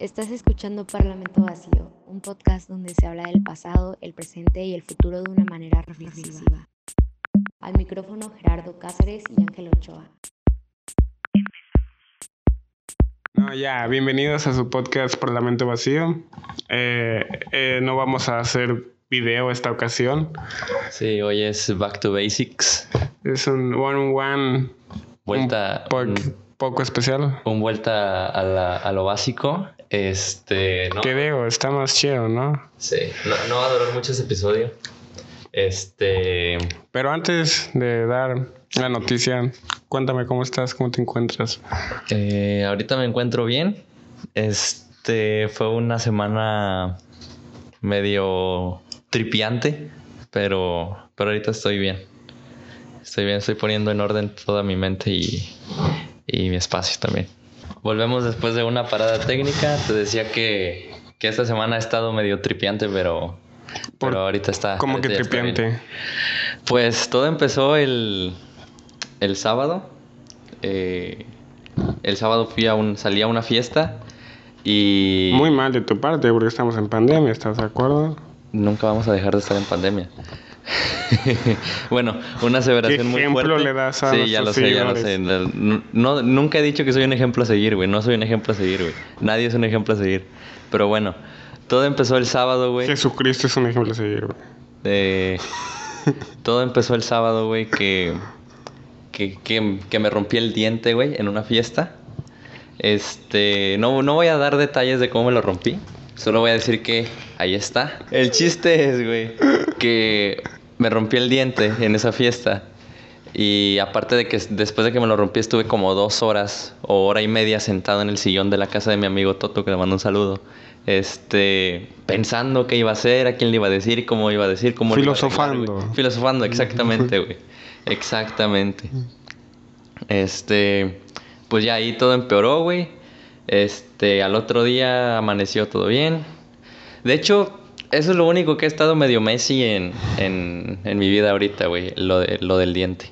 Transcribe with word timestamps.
Estás 0.00 0.30
escuchando 0.30 0.86
Parlamento 0.86 1.42
Vacío, 1.42 1.92
un 2.06 2.20
podcast 2.22 2.68
donde 2.70 2.94
se 2.94 3.06
habla 3.06 3.24
del 3.24 3.42
pasado, 3.42 3.98
el 4.00 4.14
presente 4.14 4.64
y 4.64 4.74
el 4.74 4.82
futuro 4.82 5.22
de 5.22 5.30
una 5.30 5.44
manera 5.44 5.82
reflexiva. 5.82 6.68
Al 7.60 7.76
micrófono 7.76 8.32
Gerardo 8.40 8.78
Cáceres 8.78 9.24
y 9.36 9.42
Ángel 9.42 9.68
Ochoa. 9.68 10.08
No, 13.34 13.54
ya, 13.54 13.86
bienvenidos 13.88 14.46
a 14.46 14.54
su 14.54 14.70
podcast 14.70 15.16
Parlamento 15.16 15.66
Vacío. 15.66 16.22
Eh, 16.70 17.26
eh, 17.52 17.80
no 17.82 17.96
vamos 17.96 18.28
a 18.30 18.38
hacer 18.38 18.94
video 19.10 19.50
esta 19.50 19.70
ocasión. 19.70 20.32
Sí, 20.90 21.20
hoy 21.20 21.42
es 21.42 21.76
Back 21.76 22.00
to 22.00 22.12
Basics. 22.12 22.88
Es 23.24 23.46
un 23.46 23.74
one-on-one. 23.74 24.70
Vuelta. 25.26 25.84
Un 25.92 26.14
po- 26.14 26.32
poco 26.56 26.82
especial. 26.82 27.40
Un 27.44 27.60
vuelta 27.60 28.26
a, 28.26 28.42
la- 28.42 28.76
a 28.78 28.92
lo 28.92 29.04
básico. 29.04 29.68
Este. 29.90 30.88
No, 30.94 31.00
Que 31.02 31.14
digo, 31.14 31.46
está 31.46 31.70
más 31.70 31.94
chido, 31.94 32.28
¿no? 32.28 32.62
sí, 32.78 32.96
no, 33.26 33.34
no 33.48 33.56
va 33.56 33.66
a 33.66 33.72
durar 33.72 33.92
mucho 33.94 34.12
ese 34.12 34.22
episodio. 34.22 34.72
Este. 35.52 36.58
Pero 36.92 37.10
antes 37.10 37.70
de 37.74 38.06
dar 38.06 38.46
la 38.76 38.88
noticia, 38.88 39.52
cuéntame 39.88 40.26
cómo 40.26 40.44
estás, 40.44 40.74
cómo 40.74 40.90
te 40.92 41.02
encuentras. 41.02 41.60
eh, 42.10 42.64
ahorita 42.66 42.96
me 42.96 43.04
encuentro 43.04 43.44
bien. 43.44 43.82
Este. 44.34 45.48
Fue 45.52 45.68
una 45.70 45.98
semana 45.98 46.98
medio 47.80 48.80
tripiante. 49.10 49.90
Pero. 50.30 50.96
Pero 51.16 51.30
ahorita 51.30 51.50
estoy 51.50 51.78
bien. 51.78 51.98
Estoy 53.02 53.24
bien, 53.24 53.38
estoy 53.38 53.56
poniendo 53.56 53.90
en 53.90 54.00
orden 54.00 54.32
toda 54.44 54.62
mi 54.62 54.76
mente 54.76 55.10
y, 55.10 55.52
y 56.28 56.48
mi 56.48 56.54
espacio 56.56 57.00
también. 57.00 57.26
Volvemos 57.82 58.24
después 58.24 58.54
de 58.54 58.62
una 58.62 58.86
parada 58.86 59.20
técnica. 59.20 59.76
Te 59.86 59.92
decía 59.94 60.30
que, 60.32 60.94
que 61.18 61.28
esta 61.28 61.44
semana 61.44 61.76
ha 61.76 61.78
estado 61.78 62.12
medio 62.12 62.40
tripiante, 62.40 62.88
pero, 62.88 63.38
Por- 63.98 64.10
pero 64.10 64.20
ahorita 64.20 64.50
está. 64.50 64.78
¿Cómo 64.78 65.00
que 65.00 65.08
tripiante? 65.08 65.78
Pues 66.66 67.08
todo 67.08 67.26
empezó 67.26 67.76
el, 67.76 68.34
el 69.20 69.36
sábado. 69.36 69.88
Eh, 70.62 71.24
el 72.02 72.16
sábado 72.16 72.46
fui 72.46 72.66
a 72.66 72.74
un, 72.74 72.96
salí 72.98 73.22
a 73.22 73.26
una 73.26 73.42
fiesta 73.42 73.96
y 74.64 75.30
Muy 75.34 75.50
mal 75.50 75.72
de 75.72 75.80
tu 75.80 75.98
parte, 76.00 76.30
porque 76.30 76.48
estamos 76.48 76.76
en 76.76 76.88
pandemia, 76.88 77.32
¿estás 77.32 77.56
de 77.56 77.64
acuerdo? 77.64 78.16
nunca 78.52 78.88
vamos 78.88 79.06
a 79.06 79.12
dejar 79.12 79.32
de 79.32 79.38
estar 79.38 79.56
en 79.56 79.64
pandemia. 79.64 80.10
bueno, 81.90 82.16
una 82.42 82.58
aseveración 82.58 83.06
muy 83.08 83.22
ejemplo 83.22 83.42
fuerte. 83.42 83.64
le 83.64 83.72
das 83.72 84.02
a 84.02 84.12
sí, 84.12 84.28
ya 84.28 84.42
lo 84.42 84.52
sé, 84.52 84.72
ya 84.72 84.84
lo 84.84 84.96
sé. 84.96 85.18
No, 85.18 85.82
no- 85.92 86.22
nunca 86.22 86.58
he 86.58 86.62
dicho 86.62 86.84
que 86.84 86.92
soy 86.92 87.04
un 87.04 87.12
ejemplo 87.12 87.42
a 87.42 87.46
seguir, 87.46 87.76
güey. 87.76 87.88
No 87.88 88.02
soy 88.02 88.14
un 88.14 88.22
ejemplo 88.22 88.52
a 88.52 88.56
seguir, 88.56 88.80
güey. 88.82 88.94
Nadie 89.20 89.46
es 89.46 89.54
un 89.54 89.64
ejemplo 89.64 89.94
a 89.94 89.96
seguir. 89.96 90.24
Pero 90.70 90.88
bueno, 90.88 91.14
todo 91.66 91.84
empezó 91.84 92.16
el 92.16 92.26
sábado, 92.26 92.72
güey. 92.72 92.86
Jesucristo 92.86 93.46
es 93.46 93.56
un 93.56 93.66
ejemplo 93.66 93.92
a 93.92 93.96
seguir, 93.96 94.26
güey. 94.26 94.36
Eh, 94.84 95.38
todo 96.42 96.62
empezó 96.62 96.94
el 96.94 97.02
sábado, 97.02 97.46
güey, 97.48 97.66
que, 97.66 98.12
que, 99.12 99.36
que, 99.42 99.78
que 99.90 99.98
me 99.98 100.10
rompí 100.10 100.36
el 100.36 100.52
diente, 100.52 100.94
güey, 100.94 101.14
en 101.16 101.28
una 101.28 101.42
fiesta. 101.42 101.96
Este, 102.78 103.76
no, 103.78 104.02
no 104.02 104.14
voy 104.14 104.28
a 104.28 104.36
dar 104.38 104.56
detalles 104.56 105.00
de 105.00 105.10
cómo 105.10 105.26
me 105.26 105.32
lo 105.32 105.42
rompí. 105.42 105.78
Solo 106.14 106.40
voy 106.40 106.50
a 106.50 106.54
decir 106.54 106.82
que 106.82 107.06
ahí 107.38 107.54
está. 107.54 107.98
El 108.10 108.30
chiste 108.30 108.88
es, 108.90 109.04
güey, 109.04 109.32
que 109.78 110.42
me 110.80 110.88
rompí 110.88 111.18
el 111.18 111.28
diente 111.28 111.72
en 111.80 111.94
esa 111.94 112.10
fiesta. 112.10 112.64
Y 113.34 113.78
aparte 113.80 114.16
de 114.16 114.26
que 114.26 114.38
después 114.48 114.84
de 114.84 114.92
que 114.92 114.98
me 114.98 115.06
lo 115.06 115.14
rompí 115.14 115.38
estuve 115.38 115.64
como 115.64 115.94
dos 115.94 116.22
horas 116.22 116.74
o 116.80 117.06
hora 117.06 117.20
y 117.20 117.28
media 117.28 117.60
sentado 117.60 118.00
en 118.00 118.08
el 118.08 118.16
sillón 118.16 118.48
de 118.48 118.56
la 118.56 118.66
casa 118.66 118.90
de 118.90 118.96
mi 118.96 119.06
amigo 119.06 119.36
Toto, 119.36 119.64
que 119.64 119.70
le 119.70 119.76
mando 119.76 119.94
un 119.94 120.00
saludo. 120.00 120.40
Este, 120.86 121.86
pensando 122.06 122.66
qué 122.66 122.76
iba 122.76 122.88
a 122.88 122.94
hacer, 122.94 123.26
a 123.26 123.36
quién 123.36 123.50
le 123.50 123.56
iba 123.56 123.66
a 123.66 123.70
decir, 123.70 124.06
cómo 124.06 124.30
iba 124.30 124.46
a 124.46 124.48
decir, 124.48 124.74
cómo 124.74 124.96
le 124.96 125.02
iba 125.02 125.12
a 125.12 125.16
Filosofando. 125.16 125.92
Filosofando, 125.94 126.44
exactamente, 126.46 127.18
güey. 127.18 127.36
Exactamente. 127.84 128.90
Este, 130.08 130.98
pues 131.48 131.62
ya 131.62 131.74
ahí 131.74 131.92
todo 131.98 132.14
empeoró, 132.14 132.62
güey. 132.62 132.88
Este, 133.46 134.22
al 134.22 134.34
otro 134.34 134.64
día 134.64 135.18
amaneció 135.18 135.68
todo 135.68 135.86
bien. 135.88 136.24
De 137.04 137.12
hecho, 137.12 137.59
eso 137.90 138.10
es 138.12 138.16
lo 138.16 138.26
único 138.26 138.56
que 138.56 138.66
ha 138.66 138.68
estado 138.68 138.94
medio 138.94 139.20
Messi 139.20 139.62
en, 139.64 139.92
en, 140.18 140.78
en 140.84 140.98
mi 140.98 141.08
vida 141.10 141.30
ahorita, 141.30 141.66
güey. 141.66 141.92
Lo, 141.96 142.20
de- 142.20 142.38
lo 142.40 142.56
del 142.58 142.72
diente. 142.74 143.10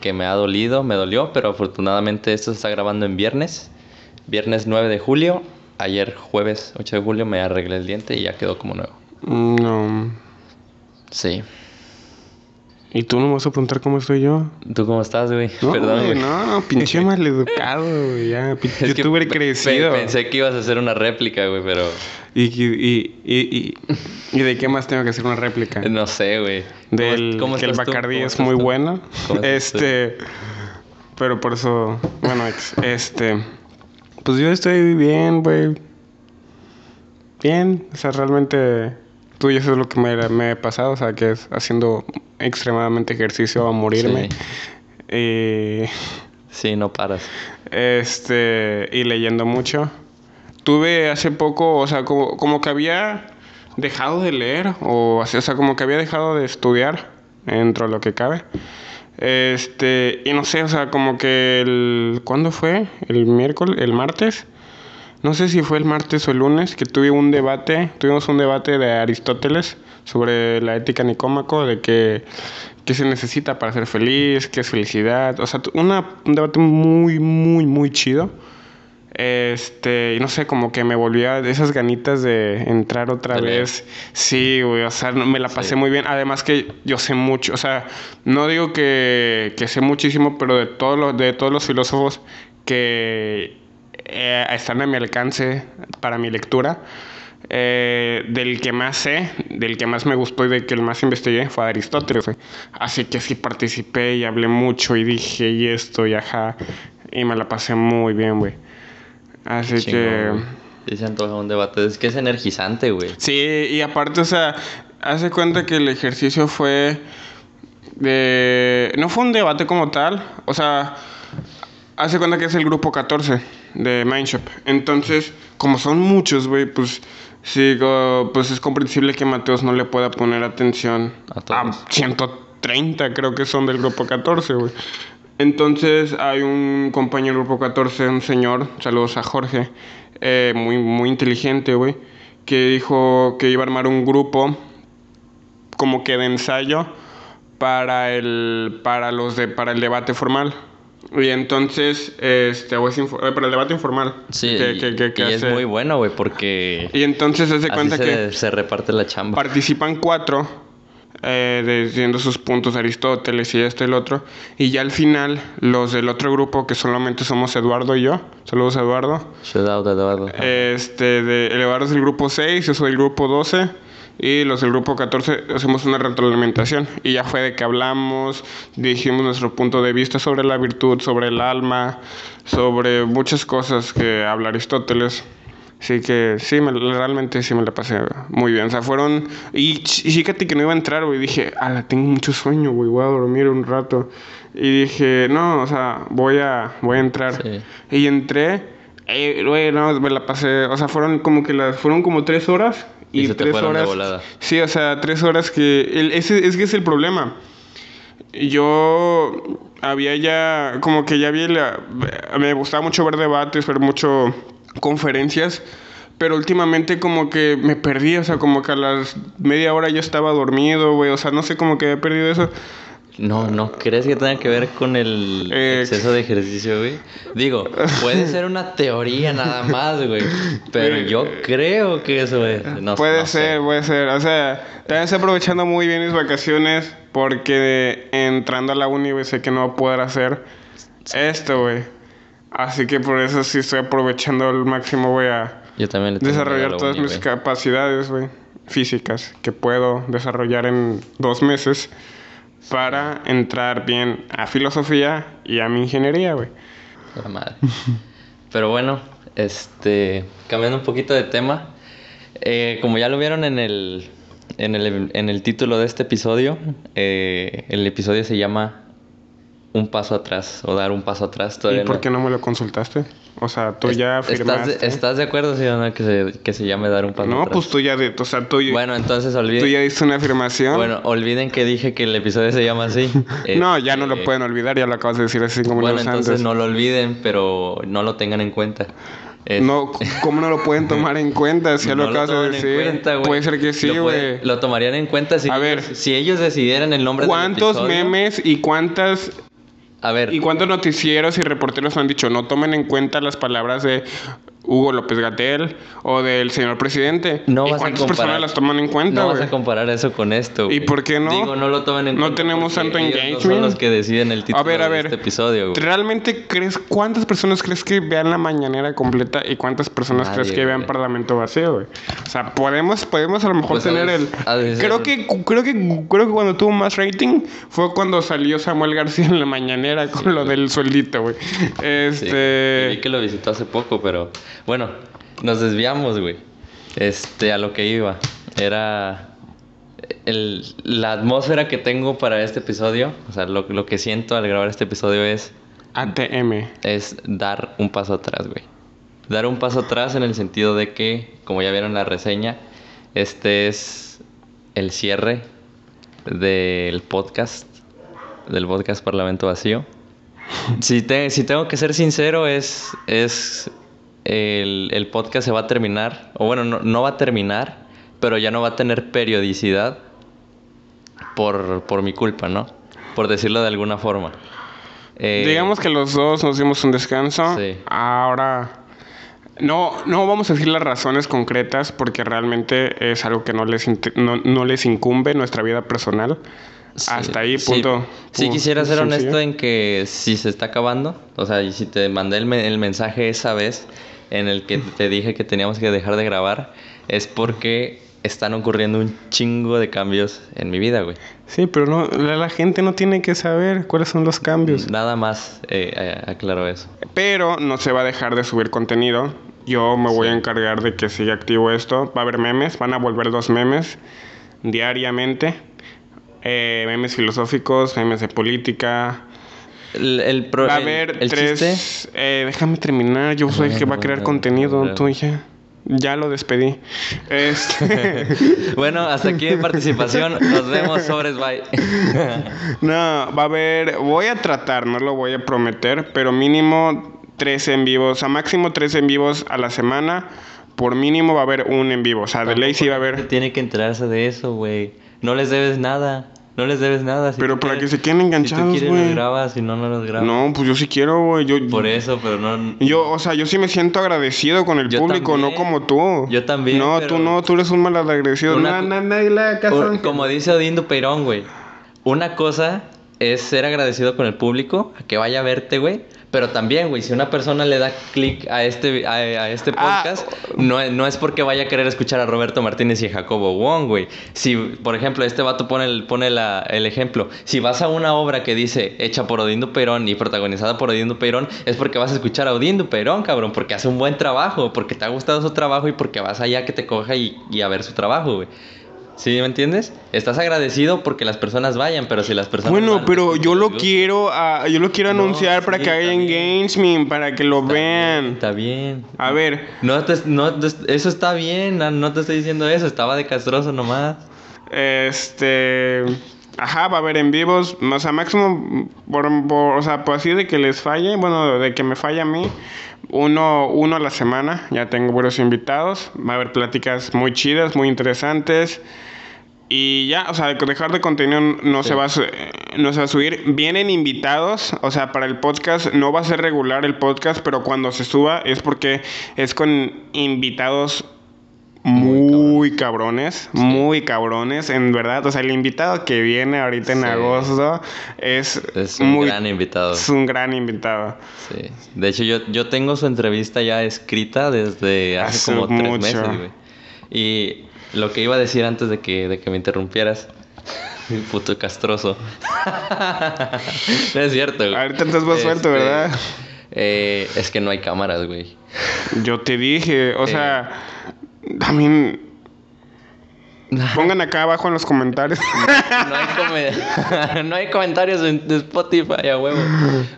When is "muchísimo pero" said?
89.82-90.56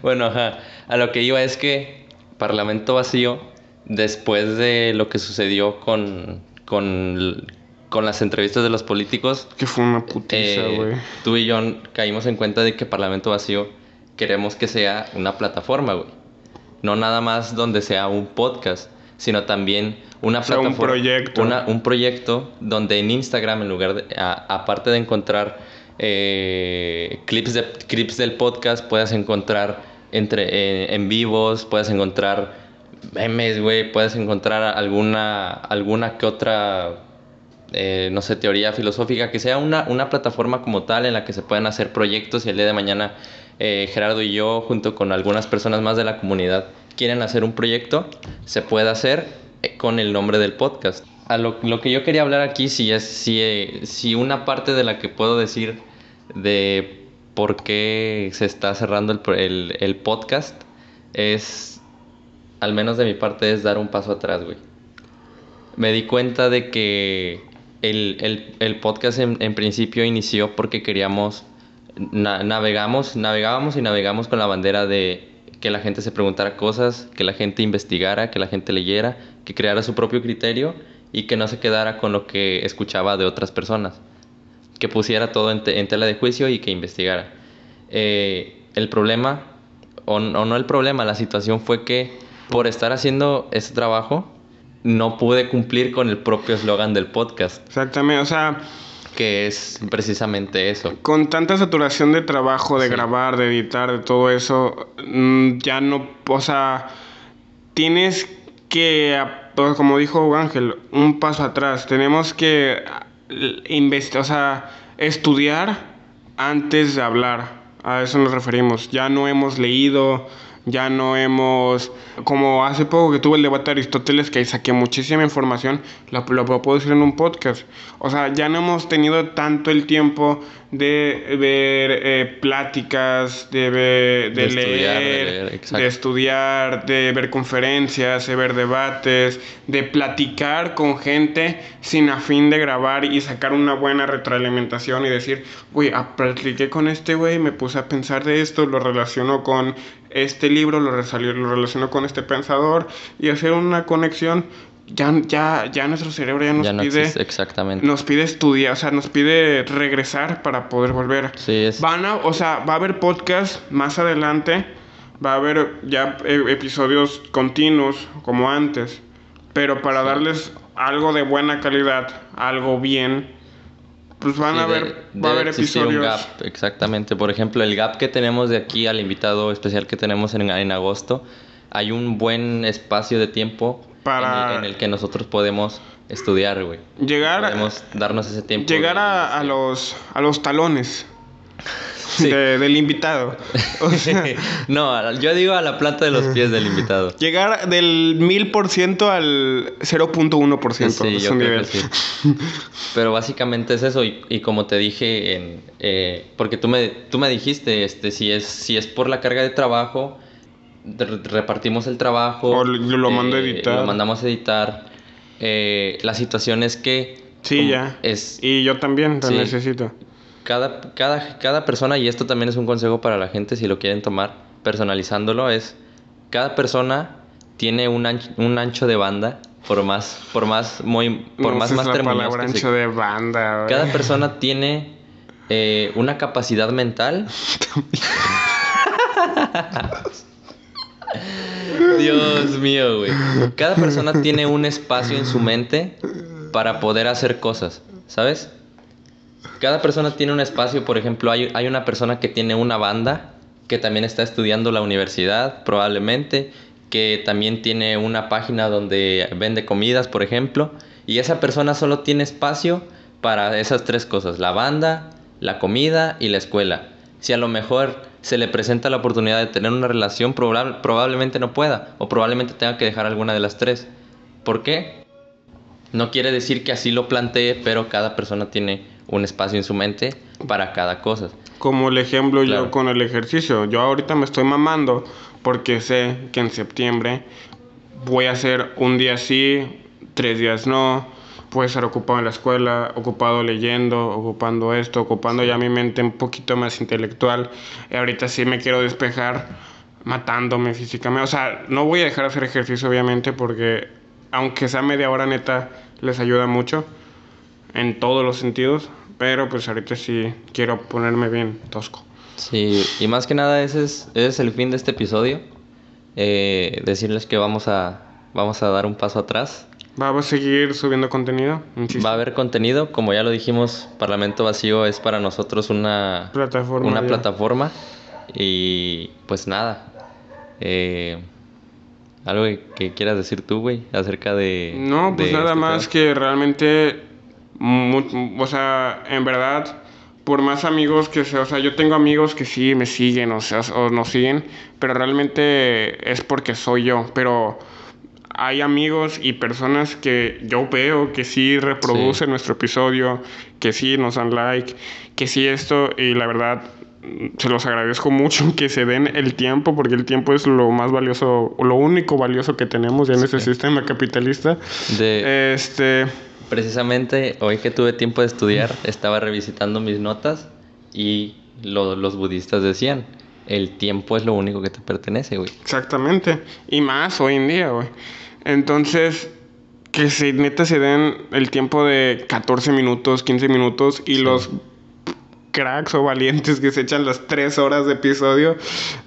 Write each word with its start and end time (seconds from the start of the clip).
Bueno, 0.03 0.27
ajá. 0.27 0.59
A 0.89 0.97
lo 0.97 1.13
que 1.13 1.23
iba 1.23 1.43
es 1.43 1.57
que 1.57 2.07
Parlamento 2.39 2.95
Vacío, 2.95 3.41
después 3.87 4.57
de 4.57 4.93
lo 4.95 5.09
que 5.09 5.19
sucedió 5.19 5.81
con, 5.81 6.41
con, 6.65 7.47
con 7.89 8.05
las 8.05 8.23
entrevistas 8.23 8.63
de 8.63 8.71
los 8.71 8.83
políticos, 8.83 9.49
que 9.57 9.67
fue 9.67 9.85
una 9.85 10.05
putiza, 10.07 10.61
eh, 10.67 10.77
güey. 10.77 10.95
tú 11.23 11.37
y 11.37 11.47
yo 11.47 11.59
caímos 11.93 12.27
en 12.27 12.37
cuenta 12.37 12.63
de 12.63 12.77
que 12.77 12.87
Parlamento 12.87 13.31
Vacío 13.31 13.69
queremos 14.17 14.57
que 14.57 14.69
sea 14.69 15.07
una 15.15 15.39
plataforma, 15.39 15.95
güey. 15.95 16.09
No 16.83 16.97
nada 16.97 17.21
más 17.21 17.55
donde 17.55 17.81
sea 17.83 18.09
un 18.09 18.27
podcast, 18.27 18.91
sino 19.17 19.45
también 19.45 19.97
una 20.25 20.41
O 20.41 20.43
sea, 20.43 20.57
un 20.59 20.63
plataforma. 20.67 20.93
proyecto. 20.95 21.43
una- 21.43 21.65
un 21.67 21.83
proyecto 21.83 22.51
donde 22.61 22.99
en 22.99 23.11
Instagram, 23.11 23.63
en 23.63 23.69
lugar 23.69 23.95
de. 23.95 24.05
a- 24.17 24.45
aparte 24.49 24.91
de 24.91 24.99
encontrar 24.99 25.59
eh, 25.99 27.21
clips, 27.27 27.55
de, 27.55 27.65
clips 27.87 28.17
del 28.17 28.33
podcast, 28.33 28.85
puedas 28.89 29.13
encontrar 29.13 29.81
entre, 30.13 30.45
eh, 30.51 30.95
en 30.95 31.09
vivos, 31.09 31.65
puedes 31.65 31.89
encontrar 31.91 32.53
memes, 33.13 33.61
güey, 33.61 33.93
puedes 33.93 34.17
encontrar 34.17 34.77
alguna, 34.77 35.51
alguna 35.51 36.17
que 36.19 36.27
otra 36.27 37.01
eh, 37.73 38.09
no 38.13 38.23
sé, 38.23 38.37
teoría 38.37 38.73
filosófica, 38.73 39.31
que 39.33 39.39
sea 39.41 39.59
una, 39.59 39.85
una 39.89 40.09
plataforma 40.09 40.63
como 40.63 40.85
tal 40.85 41.07
en 41.07 41.13
la 41.13 41.25
que 41.25 41.33
se 41.33 41.43
puedan 41.43 41.67
hacer 41.67 41.93
proyectos 41.93 42.47
y 42.47 42.51
el 42.51 42.57
día 42.57 42.67
de 42.67 42.73
mañana 42.73 43.15
eh, 43.59 43.89
Gerardo 43.93 44.23
y 44.23 44.33
yo, 44.33 44.63
junto 44.67 44.95
con 44.95 45.11
algunas 45.13 45.47
personas 45.49 45.81
más 45.81 45.97
de 45.97 46.05
la 46.05 46.19
comunidad, 46.21 46.67
quieren 46.97 47.21
hacer 47.23 47.43
un 47.45 47.53
proyecto, 47.53 48.07
se 48.45 48.63
puede 48.63 48.89
hacer 48.91 49.27
con 49.77 49.99
el 49.99 50.13
nombre 50.13 50.39
del 50.39 50.53
podcast. 50.55 51.05
A 51.29 51.39
lo, 51.39 51.57
lo 51.63 51.81
que 51.81 51.91
yo 51.91 52.05
quería 52.05 52.23
hablar 52.23 52.41
aquí, 52.43 52.69
si 52.69 52.91
es 52.93 53.03
si, 53.05 53.41
eh, 53.41 53.81
si 53.85 54.15
una 54.15 54.45
parte 54.45 54.75
de 54.75 54.85
la 54.85 54.99
que 54.99 55.09
puedo 55.09 55.39
decir 55.39 55.79
de 56.35 57.07
por 57.35 57.57
qué 57.63 58.31
se 58.33 58.45
está 58.45 58.75
cerrando 58.75 59.13
el, 59.13 59.21
el, 59.39 59.77
el 59.81 59.97
podcast 59.97 60.63
es, 61.15 61.81
al 62.61 62.75
menos 62.75 62.97
de 62.97 63.05
mi 63.07 63.15
parte, 63.15 63.53
es 63.53 63.63
dar 63.63 63.79
un 63.79 63.89
paso 63.89 64.13
atrás, 64.13 64.45
güey 64.45 64.57
me 65.77 65.93
di 65.93 66.05
cuenta 66.05 66.51
de 66.51 66.71
que 66.71 67.41
el, 67.83 68.17
el- 68.21 68.55
el 68.61 68.79
podcast 68.79 69.19
en, 69.19 69.37
en 69.41 69.55
principio 69.57 70.05
inició 70.05 70.55
porque 70.55 70.83
queríamos, 70.85 71.45
na- 71.97 72.45
navegamos, 72.45 73.17
navegábamos 73.17 73.77
y 73.77 73.83
navegamos 73.83 74.29
con 74.29 74.39
la 74.39 74.47
bandera 74.47 74.87
de 74.87 75.29
que 75.61 75.71
la 75.71 75.81
gente 75.81 76.01
se 76.01 76.13
preguntara 76.13 76.57
cosas, 76.57 77.09
que 77.17 77.25
la 77.25 77.33
gente 77.33 77.63
investigara, 77.63 78.31
que 78.31 78.39
la 78.39 78.47
gente 78.47 78.73
leyera, 78.73 79.17
que 79.45 79.55
creara 79.55 79.83
su 79.83 79.95
propio 79.95 80.23
criterio 80.23 80.75
y 81.13 81.25
que 81.27 81.37
no 81.37 81.47
se 81.49 81.59
quedara 81.59 81.99
con 81.99 82.13
lo 82.13 82.27
que 82.27 82.65
escuchaba 82.67 83.17
de 83.17 83.25
otras 83.25 83.53
personas, 83.53 84.01
que 84.79 84.89
pusiera 84.89 85.33
todo 85.33 85.51
en, 85.51 85.63
te- 85.63 85.79
en 85.79 85.87
tela 85.89 86.07
de 86.07 86.15
juicio 86.15 86.49
y 86.49 86.59
que 86.59 86.71
investigara. 86.71 87.33
Eh, 87.91 88.63
el 88.75 88.89
problema, 88.89 89.43
o, 90.07 90.17
o 90.17 90.21
no 90.21 90.57
el 90.57 90.65
problema, 90.65 91.05
la 91.05 91.15
situación 91.15 91.61
fue 91.61 91.85
que 91.85 92.19
por 92.51 92.67
estar 92.67 92.93
haciendo 92.93 93.49
este 93.53 93.75
trabajo, 93.75 94.31
no 94.83 95.17
pude 95.17 95.49
cumplir 95.49 95.93
con 95.93 96.09
el 96.11 96.19
propio 96.19 96.55
eslogan 96.55 96.93
del 96.93 97.07
podcast, 97.07 97.67
Exactamente, 97.67 98.21
o 98.21 98.27
sea, 98.27 98.59
que 99.17 99.47
es 99.47 99.81
precisamente 99.91 100.69
eso. 100.71 100.95
con 101.01 101.31
tanta 101.31 101.57
saturación 101.57 102.13
de 102.13 102.21
trabajo, 102.21 102.79
de 102.79 102.89
Sí. 102.89 102.93
grabar, 102.93 103.37
de 103.39 103.47
editar, 103.47 103.91
de 103.93 104.01
todo 104.01 104.29
eso, 104.31 104.89
mm, 105.07 105.59
ya 105.59 105.81
no, 105.81 106.07
o 106.29 106.41
sea, 106.41 106.89
tienes 107.73 108.29
que, 108.69 109.17
a- 109.17 109.51
pues, 109.55 109.75
como 109.77 109.99
dijo 109.99 110.35
Ángel, 110.37 110.77
un 110.91 111.21
paso 111.21 111.43
atrás. 111.45 111.87
Tenemos 111.87 112.35
que 112.35 112.83
investigar, 113.69 114.23
o 114.23 114.25
sea, 114.25 114.71
estudiar 114.99 115.79
antes 116.37 116.95
de 116.95 117.03
hablar. 117.03 117.65
A 117.83 118.03
eso 118.03 118.19
nos 118.19 118.33
referimos. 118.33 118.91
Ya 118.91 119.09
no 119.11 119.29
hemos 119.29 119.59
leído, 119.59 120.27
ya 120.67 120.89
no 120.89 121.17
hemos, 121.17 121.93
como 122.25 122.65
hace 122.65 122.87
poco 122.87 123.13
que 123.13 123.19
tuve 123.19 123.37
el 123.37 123.43
debate 123.43 123.67
de 123.67 123.71
Aristóteles, 123.73 124.31
que 124.31 124.39
ahí 124.39 124.45
saqué 124.45 124.73
muchísima 124.73 125.23
información, 125.23 125.81
lo, 126.11 126.25
lo 126.27 126.63
puedo 126.63 126.79
decir 126.79 126.93
en 126.93 127.03
un 127.03 127.17
podcast. 127.17 127.63
O 127.99 128.11
sea, 128.11 128.33
ya 128.33 128.49
no 128.49 128.59
hemos 128.59 128.89
tenido 128.89 129.31
tanto 129.31 129.71
el 129.71 129.87
tiempo 129.87 130.41
de 130.71 131.37
ver 131.39 132.01
eh, 132.03 132.39
pláticas, 132.41 133.49
de, 133.51 133.71
ver, 133.71 134.35
de, 134.35 134.47
De 134.47 134.47
estudiar, 134.47 134.99
de 134.99 135.05
leer, 135.05 135.61
leer, 135.71 135.85
estudiar, 135.87 136.87
de 136.87 137.13
ver 137.13 137.31
conferencias, 137.31 138.27
de 138.27 138.35
ver 138.35 138.55
debates, 138.55 139.39
de 139.69 139.83
platicar 139.85 140.75
con 140.75 140.99
gente 140.99 141.61
sin 141.81 142.11
afín 142.11 142.51
de 142.51 142.59
grabar 142.59 143.05
y 143.05 143.21
sacar 143.21 143.53
una 143.53 143.75
buena 143.75 144.07
retroalimentación 144.07 145.07
y 145.07 145.11
decir, 145.11 145.45
güey, 145.73 145.93
ah, 145.95 146.17
platiqué 146.17 146.69
con 146.69 146.89
este 146.89 147.15
güey, 147.15 147.39
me 147.39 147.53
puse 147.53 147.79
a 147.79 147.89
pensar 147.89 148.25
de 148.25 148.41
esto, 148.41 148.67
lo 148.67 148.81
relaciono 148.81 149.45
con 149.45 149.77
este 150.15 150.49
libro, 150.49 150.81
lo, 150.81 150.93
relaciono 150.93 151.91
con 151.91 152.05
este 152.05 152.23
pensador 152.23 152.89
y 153.19 153.29
hacer 153.29 153.53
una 153.53 153.85
conexión. 153.85 154.47
Ya, 154.87 155.15
ya, 155.27 155.71
ya 155.73 155.89
nuestro 155.89 156.11
cerebro 156.11 156.45
ya 156.45 156.53
nos 156.53 156.67
ya 156.67 156.73
no 156.75 156.83
pide 156.83 157.01
existe 157.01 157.23
exactamente. 157.23 157.87
nos 157.87 158.03
pide 158.03 158.23
estudiar, 158.23 158.75
o 158.75 158.77
sea, 158.77 158.91
nos 158.91 159.09
pide 159.09 159.63
regresar 159.63 160.43
para 160.43 160.69
poder 160.69 160.93
volver. 160.93 161.33
Sí, 161.37 161.65
es... 161.65 161.81
Van 161.81 162.05
a, 162.05 162.17
o 162.17 162.35
sea, 162.35 162.65
va 162.69 162.75
a 162.75 162.77
haber 162.77 163.01
podcast 163.01 163.63
más 163.71 163.99
adelante, 163.99 164.67
va 165.25 165.33
a 165.33 165.37
haber 165.37 165.81
ya 165.85 166.19
eh, 166.27 166.45
episodios 166.49 167.23
continuos 167.31 168.09
como 168.23 168.51
antes, 168.51 169.01
pero 169.55 169.81
para 169.81 170.03
darles 170.03 170.53
algo 170.77 171.15
de 171.15 171.23
buena 171.23 171.61
calidad, 171.61 172.21
algo 172.37 172.79
bien, 172.79 173.34
pues 174.25 174.37
van 174.37 174.55
Sí, 174.55 174.61
a 174.61 174.65
haber, 174.65 175.05
va 175.25 175.29
a 175.29 175.33
haber 175.33 175.49
existir 175.49 175.83
un 175.83 175.95
episodios. 175.95 176.27
gap, 176.37 176.43
exactamente. 176.47 177.15
Por 177.15 177.31
ejemplo, 177.31 177.63
el 177.63 177.77
gap 177.77 177.97
que 177.99 178.09
tenemos 178.09 178.51
de 178.51 178.57
aquí 178.57 178.89
al 178.89 178.99
invitado 178.99 179.53
especial 179.53 179.87
que 179.87 179.97
tenemos 179.97 180.35
en, 180.35 180.51
en 180.51 180.73
agosto, 180.73 181.23
hay 181.71 181.93
un 181.93 182.19
buen 182.19 182.65
espacio 182.65 183.19
de 183.21 183.29
tiempo 183.29 183.81
Para- 184.03 184.47
en, 184.47 184.51
el, 184.51 184.59
en 184.59 184.65
el 184.65 184.77
que 184.77 184.89
nosotros 184.89 185.27
podemos 185.29 185.81
estudiar, 186.09 186.65
güey. 186.65 186.81
Llegar 186.99 187.43
Podemos 187.43 187.85
darnos 187.95 188.27
ese 188.27 188.43
tiempo. 188.43 188.67
Llegar 188.69 188.99
a, 188.99 189.39
a 189.39 189.45
los, 189.45 189.95
a 190.13 190.21
los 190.21 190.43
talones 190.43 191.07
Sí. 192.07 192.29
de- 192.31 192.59
del 192.59 192.77
invitado. 192.77 193.37
O 193.81 193.91
sea, 193.97 194.23
no, 194.69 195.13
yo 195.21 195.35
digo 195.35 195.55
a 195.55 195.63
la 195.63 195.79
planta 195.79 196.05
de 196.05 196.11
los 196.11 196.27
pies 196.35 196.51
del 196.51 196.67
invitado. 196.67 197.17
llegar 197.19 197.69
del 197.69 198.17
1000% 198.21 199.09
al 199.09 199.75
0.1%. 199.81 200.91
Sí, 200.91 201.19
yo 201.19 201.31
creo 201.31 201.35
nivel. 201.39 201.67
que 201.67 201.79
sí. 201.79 202.35
Pero 202.95 203.13
básicamente 203.13 203.75
es 203.75 203.83
eso 203.83 204.05
y, 204.05 204.21
y 204.29 204.41
como 204.41 204.67
te 204.67 204.77
dije, 204.79 205.35
en, 205.37 205.61
eh, 205.81 206.27
porque 206.37 206.57
tú 206.57 206.69
me, 206.69 206.89
tú 206.89 207.19
me 207.19 207.29
dijiste, 207.29 207.85
este, 207.85 208.11
si 208.11 208.31
es, 208.31 208.45
si 208.45 208.77
es 208.77 208.87
por 208.87 209.09
la 209.09 209.21
carga 209.21 209.43
de 209.43 209.51
trabajo, 209.51 210.19
repartimos 211.25 211.87
el 211.87 211.97
trabajo. 211.99 212.51
O 212.51 212.65
lo- 212.65 212.97
lo 212.97 213.11
mando 213.11 213.37
a 213.37 213.41
eh, 213.41 213.51
editar. 213.51 213.81
Lo 213.81 213.87
mandamos 213.87 214.23
a 214.23 214.27
editar. 214.27 214.87
Eh, 215.41 215.99
la 216.03 216.15
situación 216.15 216.63
es 216.63 216.77
que... 216.77 217.23
Sí, 217.43 217.69
ya. 217.69 217.99
Es, 218.03 218.39
Y 218.41 218.65
yo 218.65 218.79
también 218.79 219.21
lo 219.21 219.29
Sí. 219.29 219.35
necesito. 219.35 219.93
Cada, 220.45 220.81
cada, 220.95 221.39
cada 221.39 221.65
persona, 221.65 221.99
y 221.99 222.09
esto 222.09 222.27
también 222.27 222.49
es 222.49 222.57
un 222.57 222.67
consejo 222.67 223.01
para 223.01 223.17
la 223.19 223.29
gente 223.29 223.57
si 223.57 223.67
lo 223.67 223.79
quieren 223.79 224.03
tomar, 224.03 224.35
personalizándolo, 224.63 225.51
es 225.51 225.77
cada 226.31 226.55
persona 226.55 227.17
tiene 227.57 227.89
un 227.89 228.07
ancho, 228.07 228.31
un 228.37 228.59
ancho 228.59 228.87
de 228.87 228.97
banda, 228.97 229.41
por 229.67 229.83
más, 229.83 230.21
por 230.33 230.47
más, 230.47 230.83
muy, 230.85 231.27
por 231.37 231.53
No 231.55 231.59
más 231.59 231.73
Muñoz 231.73 231.99
palabra 232.03 232.47
que 232.47 232.53
se- 232.53 232.59
ancho 232.59 232.73
de 232.73 232.87
banda, 232.87 233.57
güey. 233.65 233.69
Cada 233.69 233.93
persona 233.93 234.39
tiene 234.39 234.95
eh, 235.49 235.93
una 235.95 236.19
capacidad 236.19 236.71
mental. 236.71 237.29
Dios 241.99 242.59
mío, 242.59 242.99
güey. 242.99 243.13
Cada 243.57 243.75
persona 243.77 244.21
tiene 244.23 244.47
un 244.47 244.65
espacio 244.65 245.17
en 245.17 245.27
su 245.27 245.39
mente 245.39 245.97
para 246.53 246.81
poder 246.81 247.09
hacer 247.09 247.41
cosas, 247.41 247.83
¿sabes? 248.07 248.51
Cada 249.61 249.81
persona 249.81 250.17
tiene 250.17 250.33
un 250.33 250.41
espacio, 250.41 250.85
por 250.85 250.99
ejemplo, 250.99 251.31
hay, 251.31 251.51
hay 251.55 251.67
una 251.67 251.85
persona 251.85 252.21
que 252.21 252.29
tiene 252.29 252.55
una 252.55 252.77
banda, 252.77 253.33
que 253.69 253.79
también 253.79 254.05
está 254.05 254.23
estudiando 254.23 254.73
la 254.73 254.83
universidad, 254.83 255.65
probablemente, 255.65 256.53
que 256.91 257.23
también 257.25 257.63
tiene 257.63 257.97
una 257.97 258.29
página 258.29 258.69
donde 258.69 259.29
vende 259.37 259.65
comidas, 259.65 260.07
por 260.07 260.23
ejemplo, 260.23 260.73
y 261.07 261.19
esa 261.19 261.41
persona 261.41 261.75
solo 261.75 262.01
tiene 262.01 262.23
espacio 262.23 262.83
para 263.21 263.59
esas 263.59 263.85
tres 263.85 264.07
cosas, 264.07 264.39
la 264.39 264.53
banda, 264.53 265.11
la 265.41 265.59
comida 265.59 266.17
y 266.21 266.29
la 266.29 266.39
escuela. 266.39 266.89
Si 267.21 267.33
a 267.33 267.39
lo 267.39 267.49
mejor 267.49 268.03
se 268.21 268.39
le 268.39 268.49
presenta 268.49 268.91
la 268.91 268.99
oportunidad 268.99 269.39
de 269.39 269.47
tener 269.47 269.73
una 269.73 269.89
relación, 269.89 270.35
probable- 270.35 270.81
probablemente 270.83 271.39
no 271.39 271.55
pueda, 271.55 271.95
o 271.99 272.09
probablemente 272.09 272.53
tenga 272.53 272.77
que 272.77 272.85
dejar 272.85 273.07
alguna 273.07 273.33
de 273.33 273.41
las 273.41 273.57
tres. 273.57 273.89
¿Por 274.45 274.63
qué? 274.63 275.05
No 275.93 276.11
quiere 276.11 276.33
decir 276.33 276.65
que 276.65 276.73
así 276.73 276.91
lo 276.91 277.09
plantee, 277.09 277.55
pero 277.65 277.89
cada 277.89 278.15
persona 278.15 278.51
tiene 278.51 278.83
un 279.09 279.25
espacio 279.25 279.59
en 279.59 279.65
su 279.65 279.75
mente 279.75 280.15
para 280.47 280.73
cada 280.73 281.01
cosa. 281.01 281.29
Como 281.59 281.89
el 281.89 281.99
ejemplo 281.99 282.43
Claro. 282.43 282.65
yo 282.65 282.71
con 282.71 282.89
el 282.89 283.01
ejercicio. 283.03 283.65
Yo 283.67 283.81
ahorita 283.81 284.15
me 284.15 284.25
estoy 284.25 284.45
mamando 284.45 285.05
porque 285.43 285.81
sé 285.81 286.17
que 286.33 286.41
en 286.41 286.51
septiembre 286.51 287.23
voy 288.05 288.27
a 288.27 288.33
hacer 288.33 288.73
un 288.77 288.99
día 288.99 289.17
sí, 289.17 289.81
tres 290.15 290.39
días 290.39 290.67
no. 290.67 291.07
Puedo 291.51 291.67
estar 291.67 291.85
ocupado 291.85 292.19
en 292.19 292.25
la 292.25 292.33
escuela, 292.33 292.93
ocupado 292.97 293.45
leyendo, 293.45 294.09
ocupando 294.09 294.75
esto, 294.75 295.01
ocupando 295.01 295.45
ya 295.45 295.57
mi 295.57 295.69
mente 295.69 296.03
un 296.03 296.13
poquito 296.13 296.57
más 296.57 296.81
intelectual. 296.81 297.51
Y 297.91 297.97
ahorita 297.97 298.27
sí 298.27 298.45
me 298.45 298.59
quiero 298.59 298.83
despejar 298.83 299.47
matándome 300.03 300.75
físicamente. 300.75 301.23
O 301.25 301.27
sea, 301.29 301.65
no 301.69 301.85
voy 301.85 302.01
a 302.01 302.05
dejar 302.05 302.25
de 302.25 302.29
hacer 302.31 302.45
ejercicio 302.45 302.89
obviamente 302.89 303.33
porque 303.33 303.87
aunque 304.33 304.67
sea 304.67 304.83
media 304.83 305.09
hora 305.11 305.27
neta, 305.27 305.71
les 306.01 306.19
ayuda 306.19 306.47
mucho 306.49 306.85
en 307.75 307.99
todos 308.01 308.25
los 308.25 308.37
sentidos. 308.39 308.89
Pero 309.19 309.49
pues 309.49 309.69
ahorita 309.69 309.95
sí 309.97 310.35
quiero 310.53 310.81
ponerme 310.83 311.29
bien 311.29 311.61
tosco. 311.71 312.03
Sí, 312.37 312.85
y 312.99 313.07
más 313.07 313.27
que 313.29 313.35
nada 313.35 313.63
ese 313.63 313.85
es, 313.85 314.09
ese 314.15 314.27
es 314.27 314.41
el 314.41 314.51
fin 314.51 314.71
de 314.71 314.77
este 314.77 314.91
episodio. 314.91 315.41
Eh, 316.17 316.83
decirles 316.85 317.27
que 317.27 317.37
vamos 317.37 317.69
a, 317.69 318.01
vamos 318.35 318.63
a 318.63 318.71
dar 318.71 318.87
un 318.87 318.95
paso 318.97 319.21
atrás. 319.21 319.67
Vamos 319.97 320.27
a 320.27 320.31
seguir 320.31 320.75
subiendo 320.75 321.09
contenido. 321.09 321.63
insisto. 321.77 322.05
Va 322.05 322.11
a 322.11 322.15
haber 322.15 322.35
contenido, 322.35 322.91
como 322.91 323.13
ya 323.15 323.23
lo 323.23 323.31
dijimos, 323.31 323.89
Parlamento 323.99 324.43
Vacío 324.43 324.85
es 324.87 324.99
para 324.99 325.21
nosotros 325.21 325.71
una 325.71 326.31
Plataforma 326.33 326.89
Una 326.89 327.01
ya. 327.03 327.07
plataforma. 327.07 327.71
Y 328.35 329.11
pues 329.27 329.47
nada. 329.47 329.93
eh, 330.61 331.19
algo 332.25 332.45
que, 332.45 332.65
que 332.75 332.95
quieras 332.95 333.17
decir 333.17 333.43
tú, 333.43 333.61
güey, 333.61 333.83
acerca 333.93 334.35
de... 334.35 334.75
No, 334.79 335.15
pues 335.15 335.29
de 335.29 335.35
nada 335.35 335.51
este 335.51 335.61
más 335.61 335.89
tema? 335.89 335.93
que 335.93 336.15
realmente, 336.15 337.03
mu- 337.59 338.37
o 338.43 338.47
sea, 338.47 339.03
en 339.09 339.25
verdad, 339.25 339.77
por 340.25 340.43
más 340.43 340.65
amigos 340.65 341.09
que 341.09 341.25
sea, 341.25 341.41
o 341.43 341.47
sea, 341.47 341.59
yo 341.59 341.75
tengo 341.75 341.95
amigos 341.95 342.35
que 342.35 342.45
sí 342.45 342.75
me 342.75 342.87
siguen, 342.87 343.33
o 343.33 343.41
sea, 343.41 343.61
o 343.75 343.91
nos 343.91 344.09
siguen, 344.09 344.45
pero 344.79 344.95
realmente 344.95 346.11
es 346.11 346.23
porque 346.23 346.55
soy 346.55 346.85
yo, 346.85 347.11
pero 347.15 347.59
hay 348.37 348.61
amigos 348.63 349.21
y 349.23 349.35
personas 349.35 349.97
que 349.97 350.41
yo 350.43 350.69
veo 350.69 351.13
que 351.13 351.25
sí 351.25 351.59
reproducen 351.61 352.27
Sí. 352.27 352.31
nuestro 352.31 352.55
episodio, 352.55 353.23
que 353.61 353.73
sí 353.73 353.97
nos 353.97 354.17
dan 354.17 354.35
like, 354.35 354.75
que 355.15 355.27
sí 355.27 355.47
esto, 355.47 355.91
y 355.97 356.15
la 356.15 356.27
verdad 356.27 356.63
se 357.37 357.51
los 357.51 357.67
agradezco 357.67 358.11
mucho 358.11 358.47
que 358.57 358.69
se 358.71 358.87
den 358.87 359.15
el 359.15 359.35
tiempo, 359.35 359.77
porque 359.77 359.95
el 359.95 360.05
tiempo 360.07 360.33
es 360.33 360.47
lo 360.47 360.71
más 360.71 360.91
valioso, 360.91 361.55
lo 361.63 361.75
único 361.75 362.17
valioso 362.17 362.57
que 362.57 362.65
tenemos 362.67 363.09
ya 363.09 363.15
en 363.15 363.23
este 363.25 363.39
sistema 363.41 363.85
capitalista. 363.85 364.57
De, 364.99 365.53
Este, 365.55 366.07
Precisamente 366.49 367.37
hoy 367.41 367.59
que 367.59 367.71
tuve 367.71 367.93
tiempo 367.93 368.21
de 368.21 368.27
estudiar, 368.29 368.75
estaba 368.85 369.21
revisitando 369.21 369.81
mis 369.81 369.99
notas 369.99 370.49
y 370.93 371.35
lo- 371.63 371.97
los 371.97 372.17
budistas 372.17 372.63
decían, 372.63 373.07
el 373.47 373.77
tiempo 373.77 374.17
es 374.17 374.25
lo 374.25 374.33
único 374.35 374.63
que 374.63 374.71
te 374.71 374.81
pertenece, 374.81 375.37
güey. 375.37 375.51
exactamente, 375.63 376.43
y 376.69 376.81
más 376.81 377.21
hoy 377.21 377.35
en 377.35 377.49
día, 377.49 377.71
güey. 377.71 377.89
Entonces, 378.45 379.31
que 379.91 380.11
se 380.11 380.33
neta 380.33 380.65
se 380.67 380.79
den 380.79 381.15
el 381.33 381.51
tiempo 381.51 381.85
de 381.85 382.27
14 382.29 382.73
minutos, 382.73 383.23
15 383.23 383.49
minutos 383.49 384.03
y 384.07 384.17
Sí. 384.17 384.23
los 384.23 384.51
cracks 385.55 385.95
o 385.95 386.03
valientes 386.03 386.61
que 386.61 386.71
se 386.71 386.83
echan 386.83 387.07
las 387.07 387.27
3 387.27 387.59
horas 387.59 387.87
de 387.87 387.95
episodio. 387.95 388.57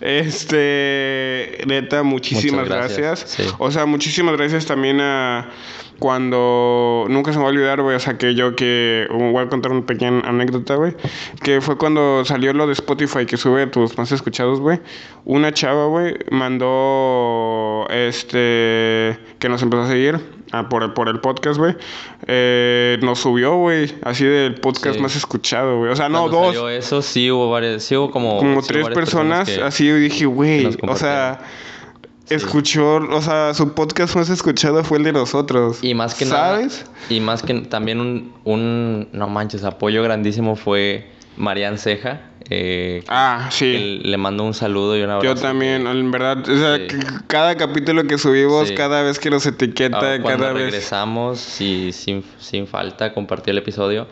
Este, 0.02 1.60
neta, 1.68 2.02
muchísimas 2.02 2.66
Muchas 2.66 2.78
gracias. 2.78 3.00
gracias, 3.00 3.30
sí. 3.30 3.56
O 3.60 3.70
sea, 3.70 3.86
muchísimas 3.86 4.36
gracias 4.38 4.66
también 4.66 5.00
a 5.02 5.50
cuando 6.00 7.06
nunca 7.10 7.32
se 7.32 7.40
me 7.40 7.44
va 7.44 7.50
a 7.50 7.54
olvidar, 7.54 7.82
güey, 7.82 7.96
o 7.96 8.00
sea, 8.00 8.18
que 8.18 8.36
yo 8.36 8.56
que 8.56 9.08
voy 9.12 9.44
a 9.44 9.50
contar 9.50 9.72
una 9.72 9.86
pequeña 9.86 10.20
anécdota, 10.22 10.76
güey, 10.76 10.96
que 11.44 11.60
fue 11.60 11.78
cuando 11.78 12.24
salió 12.24 12.54
lo 12.54 12.68
de 12.68 12.74
Spotify 12.74 13.26
que 13.26 13.36
sube 13.38 13.66
tus 13.68 13.98
más 13.98 14.12
escuchados, 14.12 14.60
güey. 14.60 14.80
Una 15.26 15.52
chava, 15.52 15.88
güey, 15.88 16.16
mandó 16.30 17.88
este 17.90 19.18
que 19.40 19.50
nos 19.50 19.62
empezó 19.64 19.84
a 19.84 19.88
seguir 19.88 20.20
ah, 20.52 20.70
por, 20.70 20.94
por 20.94 21.10
el 21.10 21.20
podcast, 21.20 21.58
güey. 21.60 21.76
Eh, 22.28 22.98
nos 23.02 23.20
subió, 23.20 23.56
güey, 23.58 23.94
así 24.04 24.26
del 24.26 24.56
podcast 24.56 24.96
Sí. 24.96 25.02
más 25.02 25.16
escuchado, 25.16 25.78
güey. 25.80 25.92
O 25.92 25.96
sea, 25.96 26.10
no, 26.10 26.22
Cuando 26.22 26.38
dos 26.38 26.46
salió 26.48 26.70
eso, 26.70 27.02
sí 27.02 27.30
hubo 27.32 27.50
varias, 27.50 27.84
sí 27.84 27.96
hubo 27.96 28.12
como... 28.12 28.38
como 28.38 28.62
sí 28.62 28.68
tres 28.70 28.88
personas, 28.90 29.50
que- 29.50 29.62
así 29.62 29.88
yo 29.88 29.96
dije, 29.96 30.26
güey, 30.26 30.78
o 30.88 30.96
sea, 30.96 31.40
Sí. 32.26 32.34
escuchó, 32.36 32.96
o 32.98 33.22
sea, 33.22 33.54
su 33.54 33.74
podcast 33.74 34.16
más 34.16 34.30
escuchado 34.30 34.84
fue 34.84 34.98
el 34.98 35.06
de 35.06 35.14
nosotros. 35.14 35.80
Y 35.82 35.94
más 35.94 36.14
que 36.14 36.26
¿sabes? 36.26 36.84
nada... 36.86 36.98
Y 37.10 37.20
más 37.22 37.42
que 37.42 37.54
también 37.62 38.02
un, 38.02 38.34
un... 38.44 39.08
No 39.14 39.30
manches, 39.30 39.64
apoyo 39.64 40.04
grandísimo 40.04 40.58
fue 40.58 41.08
Marian 41.38 41.78
Ceja. 41.78 42.20
Eh, 42.50 43.04
Ah, 43.08 43.50
sí. 43.52 43.72
que 44.02 44.08
le 44.08 44.18
mando 44.18 44.44
un 44.44 44.54
saludo 44.54 44.98
y 44.98 45.02
un 45.02 45.10
abrazo. 45.10 45.36
Yo 45.36 45.42
también, 45.42 45.86
en 45.88 46.12
verdad, 46.12 46.40
o 46.50 46.58
sea, 46.58 46.78
Sí. 46.78 46.98
cada 47.28 47.56
capítulo 47.56 48.04
que 48.06 48.18
subimos, 48.18 48.70
Sí. 48.70 48.76
cada 48.76 49.02
vez 49.04 49.20
que 49.20 49.30
nos 49.30 49.46
etiqueta, 49.46 49.98
Ahora, 49.98 50.22
cuando 50.22 50.44
cada 50.44 50.54
vez. 50.54 50.64
regresamos 50.66 51.60
y 51.62 51.92
sin, 51.92 52.24
sin 52.40 52.68
falta 52.68 53.14
compartí 53.14 53.50
el 53.52 53.58
episodio. 53.58 54.08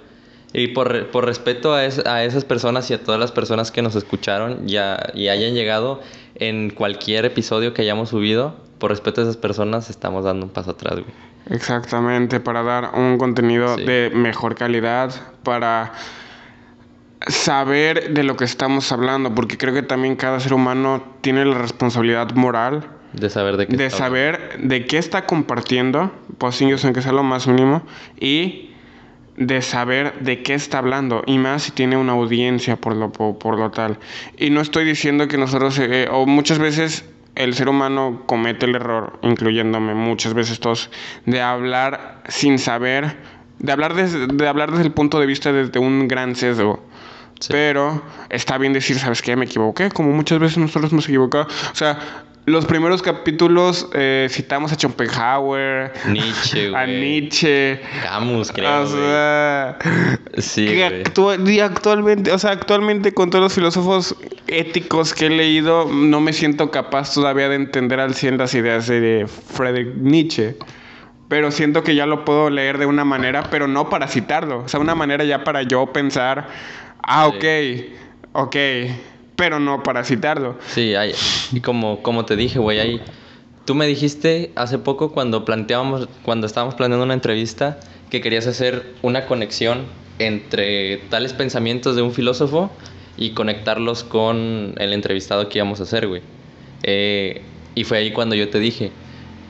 Y 0.53 0.67
por, 0.67 1.07
por 1.07 1.25
respeto 1.25 1.73
a, 1.73 1.83
es- 1.85 2.05
a 2.05 2.23
esas 2.23 2.45
personas 2.45 2.89
y 2.89 2.93
a 2.93 3.03
todas 3.03 3.19
las 3.19 3.31
personas 3.31 3.71
que 3.71 3.81
nos 3.81 3.95
escucharon 3.95 4.67
ya, 4.67 5.11
y 5.13 5.27
hayan 5.27 5.53
llegado 5.53 6.01
en 6.35 6.69
cualquier 6.69 7.25
episodio 7.25 7.73
que 7.73 7.81
hayamos 7.81 8.09
subido, 8.09 8.55
por 8.79 8.89
respeto 8.91 9.21
a 9.21 9.23
esas 9.25 9.37
personas 9.37 9.89
estamos 9.89 10.23
dando 10.25 10.45
un 10.45 10.51
paso 10.51 10.71
atrás, 10.71 10.95
güey. 10.95 11.05
Exactamente, 11.49 12.39
para 12.39 12.63
dar 12.63 12.91
un 12.95 13.17
contenido 13.17 13.75
Sí. 13.77 13.83
de 13.83 14.11
mejor 14.13 14.55
calidad, 14.55 15.11
para 15.43 15.93
saber 17.27 18.13
de 18.13 18.23
lo 18.23 18.35
que 18.35 18.45
estamos 18.45 18.91
hablando, 18.91 19.33
porque 19.33 19.57
creo 19.57 19.73
que 19.73 19.83
también 19.83 20.15
cada 20.15 20.39
ser 20.39 20.53
humano 20.53 21.03
tiene 21.21 21.45
la 21.45 21.57
responsabilidad 21.57 22.31
moral 22.35 22.87
De 23.13 23.29
saber 23.29 23.57
de 23.57 23.67
qué 23.67 23.77
de 23.77 23.85
está 23.85 23.97
saber 23.97 24.57
de 24.59 24.85
qué 24.85 24.97
está 24.97 25.25
compartiendo, 25.25 26.11
pues 26.37 26.55
sé 26.55 26.93
que 26.93 27.01
sea 27.01 27.11
lo 27.11 27.23
más 27.23 27.47
mínimo, 27.47 27.83
y 28.19 28.71
de 29.37 29.61
saber 29.61 30.19
de 30.19 30.43
qué 30.43 30.53
está 30.53 30.77
hablando 30.77 31.23
y 31.25 31.37
más 31.37 31.63
si 31.63 31.71
tiene 31.71 31.97
una 31.97 32.13
audiencia 32.13 32.77
por 32.77 32.95
lo, 32.95 33.11
por, 33.11 33.59
lo 33.59 33.71
tal. 33.71 33.97
Y 34.37 34.49
no 34.49 34.61
estoy 34.61 34.85
diciendo 34.85 35.27
que 35.27 35.37
nosotros, 35.37 35.77
eh, 35.79 36.07
o 36.09 36.25
muchas 36.25 36.59
veces 36.59 37.05
el 37.35 37.53
ser 37.53 37.67
humano 37.67 38.23
comete 38.25 38.65
el 38.65 38.75
error, 38.75 39.19
incluyéndome 39.21 39.93
muchas 39.93 40.33
veces 40.33 40.59
todos, 40.59 40.89
de 41.25 41.41
hablar 41.41 42.23
sin 42.29 42.59
saber, 42.59 43.17
de 43.59 43.71
hablar 43.71 43.93
desde, 43.93 44.27
de 44.27 44.47
hablar 44.47 44.71
desde 44.71 44.85
el 44.85 44.93
punto 44.93 45.19
de 45.19 45.25
vista 45.25 45.51
desde 45.51 45.79
un 45.79 46.07
gran 46.07 46.35
sesgo. 46.35 46.81
Pero 47.49 48.01
está 48.29 48.57
bien 48.57 48.73
decir, 48.73 48.97
¿sabes 48.97 49.21
qué? 49.21 49.35
Me 49.35 49.45
equivoqué, 49.45 49.89
como 49.89 50.11
muchas 50.11 50.39
veces 50.39 50.57
nosotros 50.57 50.91
hemos 50.91 51.05
equivocado. 51.05 51.47
O 51.71 51.75
sea, 51.75 52.25
los 52.45 52.65
primeros 52.65 53.01
capítulos 53.01 53.89
eh, 53.93 54.27
citamos 54.29 54.71
a 54.71 54.75
Schopenhauer, 54.75 55.91
Nietzsche, 56.07 56.71
a 56.75 56.85
Nietzsche, 56.85 57.81
Camus, 58.03 58.51
creo. 58.51 58.83
O 58.83 58.87
sea, 58.87 59.77
sí, 60.37 60.67
y 60.67 61.59
actualmente, 61.59 62.31
o 62.31 62.37
sea, 62.37 62.51
actualmente 62.51 63.13
con 63.13 63.31
todos 63.31 63.43
los 63.43 63.53
filósofos 63.53 64.15
éticos 64.47 65.13
que 65.13 65.25
he 65.25 65.29
leído, 65.29 65.89
no 65.91 66.21
me 66.21 66.33
siento 66.33 66.69
capaz 66.69 67.13
todavía 67.13 67.49
de 67.49 67.55
entender 67.55 67.99
al 67.99 68.13
100 68.13 68.37
las 68.37 68.53
ideas 68.53 68.87
de 68.87 69.27
Friedrich 69.27 69.95
Nietzsche. 69.95 70.55
Pero 71.27 71.49
siento 71.49 71.83
que 71.83 71.95
ya 71.95 72.05
lo 72.05 72.23
puedo 72.23 72.51
leer 72.51 72.77
de 72.77 72.85
una 72.85 73.03
manera, 73.03 73.45
pero 73.49 73.67
no 73.67 73.89
para 73.89 74.07
citarlo. 74.07 74.59
O 74.59 74.67
sea, 74.67 74.79
una 74.79 74.93
manera 74.93 75.23
ya 75.23 75.43
para 75.43 75.63
yo 75.63 75.87
pensar, 75.87 76.47
ah, 77.07 77.27
ok, 77.27 77.43
ok 78.33 78.55
pero 79.35 79.59
no 79.59 79.83
para 79.83 80.03
citarlo. 80.03 80.57
Sí, 80.67 80.95
hay, 80.95 81.13
y 81.51 81.59
como, 81.61 82.01
como 82.01 82.25
te 82.25 82.35
dije, 82.35 82.59
güey, 82.59 82.79
hay... 82.79 83.01
Tú 83.65 83.73
me 83.73 83.87
dijiste 83.87 84.51
hace 84.55 84.77
poco 84.77 85.11
cuando 85.11 85.43
planteábamos, 85.43 86.07
cuando 86.23 86.45
estábamos 86.45 86.75
planeando 86.75 87.03
una 87.03 87.15
entrevista, 87.15 87.79
que 88.11 88.21
querías 88.21 88.45
hacer 88.45 88.93
una 89.01 89.25
conexión 89.25 89.85
entre 90.19 90.97
tales 91.09 91.33
pensamientos 91.33 91.95
de 91.95 92.03
un 92.03 92.13
filósofo 92.13 92.69
y 93.17 93.31
conectarlos 93.31 94.03
con 94.03 94.75
el 94.77 94.93
entrevistado 94.93 95.49
que 95.49 95.57
íbamos 95.57 95.79
a 95.79 95.83
hacer, 95.83 96.07
güey. 96.07 96.21
Eh, 96.83 97.41
y 97.73 97.83
fue 97.85 97.97
ahí 97.97 98.11
cuando 98.11 98.35
yo 98.35 98.49
te 98.49 98.59
dije, 98.59 98.91